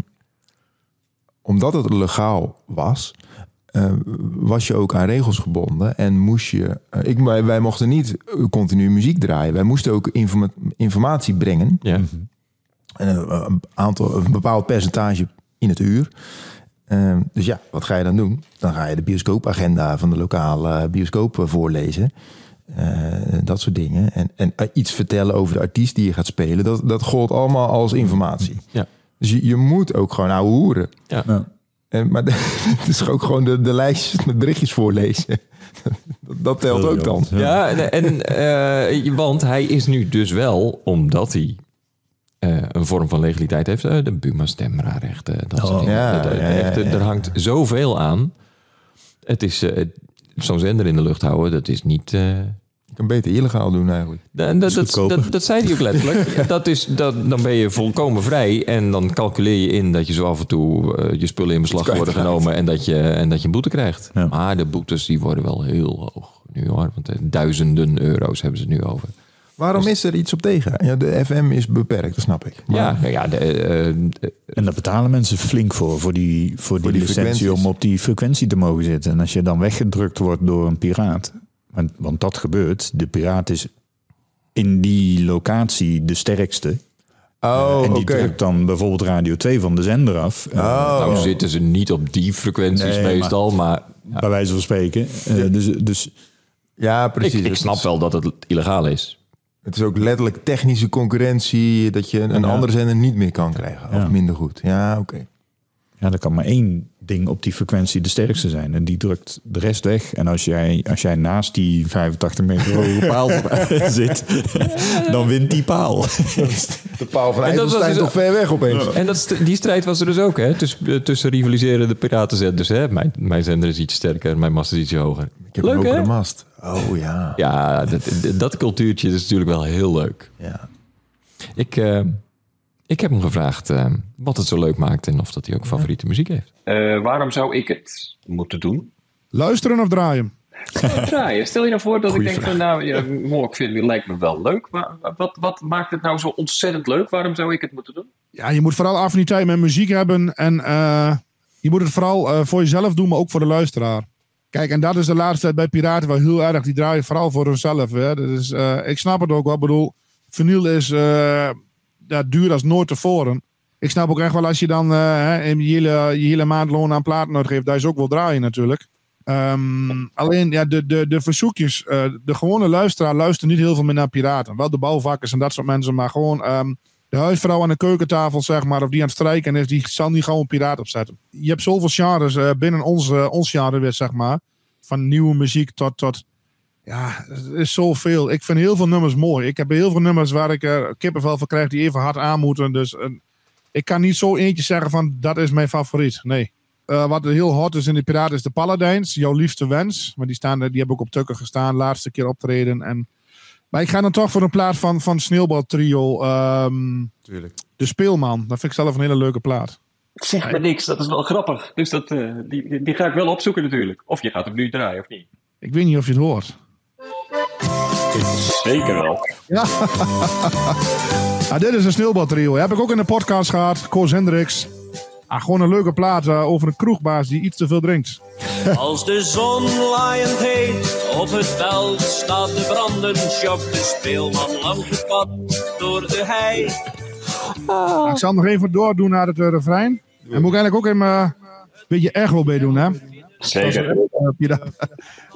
omdat 1.46 1.72
het 1.72 1.92
legaal 1.92 2.62
was, 2.66 3.14
eh, 3.66 3.92
was 4.34 4.66
je 4.66 4.74
ook 4.74 4.94
aan 4.94 5.06
regels 5.06 5.38
gebonden. 5.38 5.96
En 5.96 6.18
moest 6.18 6.46
je... 6.46 6.80
eh, 6.90 7.00
ik, 7.04 7.18
wij, 7.18 7.60
mochten 7.60 7.88
niet 7.88 8.16
eh, 8.16 8.44
continu 8.50 8.90
muziek 8.90 9.18
draaien. 9.18 9.54
Wij 9.54 9.62
moesten 9.62 9.92
ook 9.92 10.08
informa- 10.08 10.50
informatie 10.76 11.34
brengen. 11.34 11.78
Ja. 11.80 12.00
En 12.96 13.32
een, 13.32 13.60
aantal, 13.74 14.16
een 14.16 14.32
bepaald 14.32 14.66
percentage 14.66 15.28
in 15.58 15.68
het 15.68 15.78
uur. 15.78 16.08
Ehm, 16.84 17.20
dus 17.32 17.46
ja, 17.46 17.60
wat 17.70 17.84
ga 17.84 17.96
je 17.96 18.04
dan 18.04 18.16
doen? 18.16 18.42
Dan 18.58 18.72
ga 18.72 18.86
je 18.86 18.96
de 18.96 19.02
bioscoopagenda 19.02 19.98
van 19.98 20.10
de 20.10 20.16
lokale 20.16 20.88
bioscoop 20.88 21.42
voorlezen. 21.44 22.12
Dat 23.42 23.60
soort 23.60 23.74
dingen. 23.74 24.12
En, 24.12 24.30
en 24.36 24.52
iets 24.72 24.92
vertellen 24.92 25.34
over 25.34 25.54
de 25.54 25.60
artiest 25.60 25.94
die 25.94 26.04
je 26.04 26.12
gaat 26.12 26.26
spelen. 26.26 26.64
Dat, 26.64 26.88
dat 26.88 27.02
gold 27.02 27.30
allemaal 27.30 27.68
als 27.68 27.92
informatie. 27.92 28.56
Ja. 28.70 28.86
Dus 29.18 29.30
je, 29.30 29.46
je 29.46 29.56
moet 29.56 29.94
ook 29.94 30.12
gewoon 30.12 30.30
ouwe 30.30 30.50
hoeren. 30.50 30.88
Ja. 31.06 31.22
Ja. 31.26 31.44
En, 31.88 32.10
maar 32.10 32.22
het 32.78 32.88
is 32.88 33.08
ook 33.08 33.22
gewoon 33.22 33.44
de, 33.44 33.60
de 33.60 33.72
lijstjes 33.72 34.24
met 34.24 34.38
berichtjes 34.38 34.72
voorlezen. 34.72 35.38
dat, 36.20 36.36
dat 36.38 36.60
telt 36.60 36.84
ook 36.84 37.04
dan. 37.04 37.24
Ja, 37.30 37.68
en, 37.68 37.90
en, 37.92 38.22
eh, 38.22 39.12
want 39.14 39.40
hij 39.42 39.64
is 39.64 39.86
nu 39.86 40.08
dus 40.08 40.30
wel, 40.30 40.80
omdat 40.84 41.32
hij 41.32 41.56
eh, 42.38 42.62
een 42.68 42.86
vorm 42.86 43.08
van 43.08 43.20
legaliteit 43.20 43.66
heeft, 43.66 43.84
eh, 43.84 44.04
de 44.04 44.12
Buma 44.12 44.46
stemraarrechten, 44.46 45.48
dat 45.48 45.58
soort 45.58 45.70
Oh, 45.72 45.78
dingen. 45.78 45.94
ja, 45.94 46.20
Dat- 46.22 46.32
ja, 46.32 46.38
ja, 46.38 46.48
echt, 46.48 46.74
ja. 46.76 46.82
Er 46.82 47.02
hangt 47.02 47.30
zoveel 47.34 48.00
aan. 48.00 48.32
Het 49.24 49.42
is 49.42 49.64
zo'n 50.36 50.58
zender 50.58 50.86
in 50.86 50.96
de 50.96 51.02
lucht 51.02 51.22
houden, 51.22 51.50
dat 51.52 51.68
is 51.68 51.82
niet. 51.82 52.12
Kan 52.96 53.06
beter 53.06 53.32
illegaal 53.32 53.70
doen 53.70 53.90
eigenlijk. 53.90 54.22
dat, 54.30 54.60
dat, 54.60 54.74
dat, 54.74 55.08
dat, 55.08 55.32
dat 55.32 55.44
zei 55.44 55.62
hij 55.62 55.72
ook 55.72 55.80
letterlijk. 55.80 56.42
dat 56.48 56.66
is, 56.66 56.86
dat, 56.86 57.30
dan 57.30 57.42
ben 57.42 57.52
je 57.52 57.70
volkomen 57.70 58.22
vrij 58.22 58.64
en 58.64 58.90
dan 58.90 59.12
calculeer 59.12 59.60
je 59.60 59.68
in 59.68 59.92
dat 59.92 60.06
je 60.06 60.12
zo 60.12 60.24
af 60.24 60.40
en 60.40 60.46
toe 60.46 60.96
eh, 60.96 61.20
je 61.20 61.26
spullen 61.26 61.54
in 61.54 61.62
beslag 61.62 61.94
worden 61.96 62.14
genomen 62.14 62.54
en 62.54 62.64
dat 62.64 62.84
je, 62.84 62.98
en 63.00 63.28
dat 63.28 63.38
je 63.40 63.44
een 63.46 63.52
boete 63.52 63.68
krijgt. 63.68 64.10
Ja. 64.14 64.26
Maar 64.26 64.56
de 64.56 64.64
boetes 64.64 65.06
die 65.06 65.20
worden 65.20 65.44
wel 65.44 65.62
heel 65.62 66.10
hoog 66.14 66.40
nu 66.52 66.68
hoor, 66.68 66.90
want 66.94 67.08
eh, 67.08 67.16
duizenden 67.20 68.02
euro's 68.02 68.40
hebben 68.42 68.60
ze 68.60 68.66
het 68.68 68.74
nu 68.78 68.82
over. 68.84 69.08
Waarom 69.54 69.86
is 69.86 70.04
er 70.04 70.14
iets 70.14 70.32
op 70.32 70.42
tegen? 70.42 70.86
Ja, 70.86 70.96
de 70.96 71.24
FM 71.24 71.50
is 71.50 71.66
beperkt, 71.66 72.14
dat 72.14 72.24
snap 72.24 72.46
ik. 72.46 72.62
Maar- 72.66 72.76
Ja, 72.76 72.98
nou 73.00 73.12
ja 73.12 73.26
de, 73.28 73.36
eh, 73.36 73.86
En 73.86 74.64
daar 74.64 74.74
betalen 74.74 75.10
mensen 75.10 75.38
flink 75.38 75.74
voor, 75.74 76.00
voor 76.00 76.12
die, 76.12 76.52
voor 76.56 76.80
die, 76.80 76.92
die 76.92 77.00
licentie 77.00 77.52
om 77.52 77.66
op 77.66 77.80
die 77.80 77.98
frequentie 77.98 78.46
te 78.46 78.56
mogen 78.56 78.84
zitten. 78.84 79.12
En 79.12 79.20
als 79.20 79.32
je 79.32 79.42
dan 79.42 79.58
weggedrukt 79.58 80.18
wordt 80.18 80.46
door 80.46 80.66
een 80.66 80.78
piraat, 80.78 81.32
want, 81.76 81.92
want 81.96 82.20
dat 82.20 82.36
gebeurt, 82.36 82.90
de 82.98 83.06
piraat 83.06 83.50
is 83.50 83.66
in 84.52 84.80
die 84.80 85.24
locatie 85.24 86.04
de 86.04 86.14
sterkste. 86.14 86.76
Oh, 87.40 87.80
en 87.84 87.92
die 87.92 88.02
oké. 88.02 88.16
drukt 88.18 88.38
dan 88.38 88.64
bijvoorbeeld 88.66 89.02
Radio 89.02 89.36
2 89.36 89.60
van 89.60 89.74
de 89.74 89.82
zender 89.82 90.18
af. 90.18 90.46
Eh, 90.46 90.58
Oh. 90.58 90.98
nou 90.98 91.16
zitten 91.16 91.48
ze 91.48 91.58
niet 91.60 91.92
op 91.92 92.12
die 92.12 92.32
frequenties 92.32 92.84
Nee, 92.96 93.02
meestal, 93.18 93.50
maar, 93.50 93.82
Bij 94.02 94.28
wijze 94.28 94.52
van 94.52 94.60
spreken. 94.60 95.06
Eh, 95.26 95.34
dus, 95.50 95.66
dus 95.66 96.10
Ja, 96.74 97.04
ik, 97.06 97.12
precies. 97.12 97.40
ik 97.40 97.54
snap 97.56 97.82
wel 97.82 97.98
dat 97.98 98.12
het 98.12 98.24
illegaal 98.46 98.86
is. 98.86 99.24
Het 99.62 99.76
is 99.76 99.82
ook 99.82 99.98
letterlijk 99.98 100.44
technische 100.44 100.88
concurrentie 100.88 101.90
dat 101.90 102.10
je 102.10 102.20
een 102.20 102.40
Ja. 102.40 102.48
andere 102.48 102.72
zender 102.72 102.96
niet 102.96 103.14
meer 103.14 103.30
kan 103.32 103.52
krijgen. 103.52 103.88
Ja. 103.90 104.02
Of 104.04 104.10
minder 104.10 104.34
goed. 104.34 104.60
Ja, 104.62 104.98
oké. 104.98 105.26
Ja, 106.06 106.12
er 106.12 106.18
kan 106.18 106.34
maar 106.34 106.44
één 106.44 106.88
ding 106.98 107.28
op 107.28 107.42
die 107.42 107.52
frequentie 107.52 108.00
de 108.00 108.08
sterkste 108.08 108.48
zijn. 108.48 108.74
En 108.74 108.84
die 108.84 108.96
drukt 108.96 109.40
de 109.42 109.58
rest 109.58 109.84
weg. 109.84 110.14
En 110.14 110.26
als 110.26 110.44
jij, 110.44 110.84
als 110.90 111.02
jij 111.02 111.14
naast 111.14 111.54
die 111.54 111.86
85 111.86 112.44
meter 112.44 112.74
hoge 112.74 113.06
paal 113.12 113.30
zit, 113.90 114.24
dan 115.10 115.26
wint 115.26 115.50
die 115.50 115.62
paal. 115.62 116.00
De 116.98 117.06
paal 117.10 117.32
van 117.32 117.44
En 117.44 117.56
dat 117.56 117.72
was 117.72 117.82
IJsselstein 117.82 117.88
dus- 117.88 117.98
toch 117.98 118.12
ver 118.12 118.32
weg 118.32 118.52
opeens. 118.52 118.92
En 118.92 119.06
dat, 119.06 119.34
die 119.44 119.56
strijd 119.56 119.84
was 119.84 120.00
er 120.00 120.06
dus 120.06 120.18
ook, 120.18 120.36
hè? 120.36 120.54
Tussen, 120.54 121.02
tussen 121.02 121.30
rivaliserende 121.30 121.94
piratenzenders. 121.94 122.68
Hè? 122.68 122.88
Mijn, 122.88 123.12
mijn 123.18 123.44
zender 123.44 123.68
is 123.68 123.78
iets 123.78 123.94
sterker, 123.94 124.38
mijn 124.38 124.52
mast 124.52 124.72
is 124.72 124.78
iets 124.78 124.94
hoger. 124.94 125.28
Ik 125.48 125.54
heb 125.56 125.64
leuk, 125.64 125.74
een 125.74 125.80
hè? 125.82 125.88
hogere 125.88 126.06
mast. 126.06 126.44
Oh 126.62 126.96
ja. 126.98 127.32
Ja, 127.36 127.84
dat, 127.84 128.08
dat- 128.22 128.38
dat 128.40 128.56
cultuurtje 128.56 129.08
is 129.08 129.22
natuurlijk 129.22 129.50
wel 129.50 129.62
heel 129.62 129.92
leuk. 129.94 130.30
ja. 130.36 130.68
Ik, 131.54 131.76
eh, 131.76 132.00
ik 132.86 133.00
heb 133.00 133.10
hem 133.10 133.20
gevraagd 133.20 133.70
eh, 133.70 133.92
wat 134.16 134.36
het 134.36 134.46
zo 134.46 134.58
leuk 134.58 134.76
maakt 134.76 135.06
en 135.06 135.20
of 135.20 135.32
dat 135.32 135.46
hij 135.46 135.56
ook 135.56 135.66
favoriete 135.66 136.06
muziek 136.06 136.28
heeft. 136.28 136.52
Eh, 136.64 137.02
waarom 137.02 137.30
zou 137.30 137.56
ik 137.56 137.68
het 137.68 138.16
moeten 138.26 138.60
doen? 138.60 138.92
Luisteren 139.30 139.80
of 139.80 139.88
draaien? 139.88 140.32
Draaien. 141.06 141.46
Stel 141.46 141.62
je 141.62 141.68
nou 141.68 141.80
voor 141.80 142.00
dat 142.00 142.14
ik 142.14 142.24
denk 142.24 142.42
van, 142.42 142.56
nou, 142.56 142.84
ja, 142.84 143.02
mooi, 143.02 143.44
ik 143.44 143.54
vind 143.54 143.74
het 143.74 143.84
lijkt 143.84 144.06
me 144.06 144.16
wel 144.16 144.42
leuk. 144.42 144.68
Maar 144.70 144.96
wat, 145.16 145.36
wat 145.40 145.60
maakt 145.60 145.90
het 145.90 146.02
nou 146.02 146.18
zo 146.18 146.28
ontzettend 146.28 146.86
leuk? 146.86 147.10
Waarom 147.10 147.34
zou 147.34 147.52
ik 147.52 147.60
het 147.60 147.72
moeten 147.72 147.94
doen? 147.94 148.06
Ja, 148.30 148.48
je 148.48 148.60
moet 148.60 148.74
vooral 148.74 148.98
affiniteit 148.98 149.46
met 149.46 149.58
muziek 149.58 149.88
hebben. 149.88 150.32
En 150.34 150.64
eh, 150.64 151.16
je 151.60 151.70
moet 151.70 151.80
het 151.80 151.90
vooral 151.90 152.28
eh, 152.28 152.44
voor 152.44 152.60
jezelf 152.60 152.94
doen, 152.94 153.08
maar 153.08 153.18
ook 153.18 153.30
voor 153.30 153.40
de 153.40 153.46
luisteraar. 153.46 154.02
Kijk, 154.50 154.70
en 154.70 154.80
dat 154.80 154.96
is 154.96 155.06
de 155.06 155.14
laatste 155.14 155.40
tijd 155.40 155.54
bij 155.54 155.68
Piraten 155.68 156.08
wel 156.08 156.18
heel 156.18 156.42
erg. 156.42 156.62
Die 156.62 156.74
draaien 156.74 157.04
vooral 157.04 157.30
voor 157.30 157.46
hunzelf. 157.46 157.90
Hè. 157.90 158.14
Dat 158.14 158.28
is, 158.28 158.50
eh, 158.50 158.88
ik 158.88 158.98
snap 158.98 159.20
het 159.20 159.30
ook 159.30 159.44
wel. 159.44 159.54
Ik 159.54 159.60
bedoel, 159.60 159.94
vinyl 160.28 160.66
is 160.66 160.90
eh, 160.90 161.50
ja, 162.08 162.22
duur 162.22 162.52
als 162.52 162.62
nooit 162.62 162.88
tevoren. 162.88 163.42
Ik 163.78 163.90
snap 163.90 164.10
ook 164.10 164.20
echt 164.20 164.32
wel 164.32 164.46
als 164.46 164.58
je 164.58 164.66
dan 164.66 164.92
eh, 164.92 165.48
je, 165.48 165.62
hele, 165.62 165.90
je 166.20 166.26
hele 166.26 166.44
maandloon 166.44 166.92
aan 166.92 167.02
platen 167.02 167.36
uitgeeft. 167.36 167.66
Daar 167.66 167.76
is 167.76 167.84
ook 167.84 167.96
wel 167.96 168.08
draaien 168.08 168.40
natuurlijk. 168.40 168.86
Ehm, 169.24 170.06
alleen 170.14 170.50
ja, 170.50 170.64
de, 170.64 170.86
de, 170.86 171.06
de 171.08 171.20
verzoekjes. 171.20 171.84
eh, 171.84 172.04
de 172.24 172.34
gewone 172.34 172.68
luisteraar 172.68 173.14
luistert 173.14 173.50
niet 173.50 173.58
heel 173.58 173.74
veel 173.74 173.84
meer 173.84 173.94
naar 173.94 174.08
Piraten. 174.08 174.56
Wel 174.56 174.70
de 174.70 174.78
bouwvakkers 174.78 175.32
en 175.32 175.38
dat 175.38 175.52
soort 175.52 175.66
mensen. 175.66 175.94
Maar 175.94 176.10
gewoon 176.10 176.44
ehm, 176.44 176.74
de 177.08 177.16
huisvrouw 177.16 177.62
aan 177.62 177.68
de 177.68 177.76
keukentafel, 177.76 178.42
zeg 178.42 178.64
maar, 178.64 178.82
of 178.82 178.88
die 178.88 179.00
aan 179.00 179.06
het 179.06 179.16
strijken 179.16 179.56
is, 179.56 179.66
die 179.66 179.88
zal 179.88 180.10
niet 180.10 180.24
gewoon 180.24 180.40
een 180.40 180.46
piraat 180.46 180.78
opzetten. 180.78 181.18
Je 181.30 181.48
hebt 181.48 181.62
zoveel 181.62 181.88
genres 181.88 182.36
eh, 182.36 182.50
binnen 182.58 182.82
ons, 182.82 183.10
ons 183.10 183.50
genre 183.50 183.90
zeg 183.90 184.12
maar. 184.12 184.40
Van 184.80 185.08
nieuwe 185.08 185.34
muziek 185.34 185.70
tot, 185.70 185.96
tot, 185.96 186.24
ja, 186.86 187.24
het 187.28 187.46
is 187.46 187.72
zoveel. 187.72 188.30
Ik 188.30 188.42
vind 188.42 188.58
heel 188.58 188.76
veel 188.76 188.88
nummers 188.88 189.14
mooi. 189.14 189.46
Ik 189.46 189.56
heb 189.56 189.70
heel 189.70 189.90
veel 189.90 190.00
nummers 190.00 190.30
waar 190.30 190.50
ik 190.50 190.62
eh, 190.62 190.84
kippenvel 190.98 191.38
voor 191.38 191.46
krijg 191.46 191.68
die 191.68 191.80
even 191.80 192.00
hard 192.00 192.16
aan 192.16 192.40
moeten. 192.40 192.72
Dus 192.72 192.94
eh, 192.94 193.06
ik 193.70 193.84
kan 193.84 194.00
niet 194.00 194.16
zo 194.16 194.36
eentje 194.36 194.62
zeggen 194.62 194.90
van, 194.90 195.16
dat 195.20 195.38
is 195.38 195.50
mijn 195.50 195.68
favoriet. 195.68 196.20
Nee. 196.22 196.52
Eh, 196.86 197.06
wat 197.08 197.24
heel 197.24 197.52
hot 197.52 197.74
is 197.74 197.86
in 197.86 197.94
de 197.94 198.02
Piraten 198.02 198.34
is 198.36 198.42
de 198.42 198.50
Paladijns. 198.50 199.14
Jouw 199.14 199.32
liefste 199.32 199.68
wens. 199.68 200.12
Maar 200.16 200.26
die, 200.26 200.34
staan, 200.36 200.60
er- 200.60 200.68
die 200.70 200.78
hebben 200.78 200.96
ook 200.96 201.02
op 201.02 201.10
tukken 201.10 201.36
gestaan. 201.36 201.74
Laatste 201.74 202.10
keer 202.10 202.26
optreden. 202.26 202.82
En, 202.82 203.08
maar 203.68 203.82
ik 203.82 203.88
ga 203.88 204.00
dan 204.00 204.12
toch 204.12 204.30
voor 204.30 204.42
een 204.42 204.50
plaat 204.50 204.76
van, 204.76 205.00
van 205.00 205.20
Sneeuwbal 205.20 205.62
Trio. 205.62 206.22
ehm, 206.22 207.04
de 207.76 207.86
Speelman. 207.86 208.38
Dat 208.48 208.58
vind 208.60 208.72
ik 208.72 208.78
zelf 208.78 208.94
een 208.94 209.00
hele 209.00 209.16
leuke 209.16 209.40
plaat. 209.40 209.80
Zeg 210.14 210.52
me 210.52 210.58
niks, 210.58 210.84
dat 210.84 211.00
is 211.00 211.06
wel 211.06 211.22
grappig. 211.22 211.72
Dus 211.74 211.90
dat, 211.90 212.10
eh, 212.10 212.34
die, 212.48 212.68
die, 212.68 212.82
die 212.82 212.94
ga 212.94 213.06
ik 213.06 213.14
wel 213.14 213.26
opzoeken 213.28 213.62
natuurlijk. 213.62 214.02
Of 214.06 214.22
je 214.22 214.30
gaat 214.30 214.44
hem 214.44 214.54
nu 214.54 214.70
draaien 214.70 215.00
of 215.00 215.08
niet. 215.08 215.26
Ik 215.58 215.72
weet 215.72 215.84
niet 215.84 215.96
of 215.96 216.06
je 216.06 216.12
het 216.12 216.20
hoort. 216.20 216.56
Zeker 218.62 219.02
wel. 219.02 219.28
Ja. 219.46 219.64
Ah, 221.50 221.60
dit 221.60 221.74
is 221.74 221.84
een 221.84 221.92
Sneeuwbal 221.92 222.26
Trio. 222.26 222.54
Heb 222.54 222.72
ik 222.72 222.80
ook 222.80 222.90
in 222.90 222.96
de 222.96 223.04
podcast 223.04 223.50
gehad. 223.50 223.88
Koos 223.88 224.10
Hendricks. 224.10 224.68
Ah, 225.26 225.40
gewoon 225.40 225.60
een 225.60 225.68
leuke 225.68 225.92
plaat 225.92 226.26
eh, 226.26 226.42
over 226.42 226.68
een 226.68 226.76
kroegbaas 226.76 227.28
die 227.28 227.40
iets 227.40 227.56
te 227.56 227.66
veel 227.66 227.80
drinkt. 227.80 228.20
Als 228.76 229.04
de 229.04 229.22
zon 229.22 229.62
laaiend 229.78 230.38
heet 230.38 231.06
op 231.20 231.30
het 231.30 231.46
veld 231.46 232.00
staat 232.00 232.54
te 232.56 232.66
branden, 232.68 233.16
sjokt 233.16 233.72
de 233.72 233.94
speelman 233.98 234.50
langs 234.62 234.88
het 234.88 235.04
pad 235.06 235.28
door 235.78 236.00
de 236.00 236.22
hei. 236.24 236.70
Nou, 237.66 238.10
ik 238.10 238.18
zal 238.18 238.32
nog 238.32 238.44
even 238.44 238.72
doordoen 238.72 239.10
naar 239.10 239.26
het 239.26 239.40
eh, 239.40 239.48
refrein. 239.48 240.00
En 240.30 240.42
moet 240.42 240.52
ik 240.52 240.58
eigenlijk 240.58 240.74
ook 240.74 240.86
even 240.86 241.06
een 241.06 241.32
beetje 241.88 242.10
echo 242.10 242.44
bij 242.44 242.58
doen, 242.58 242.76
hè? 242.76 242.88
Zeker. 243.38 243.96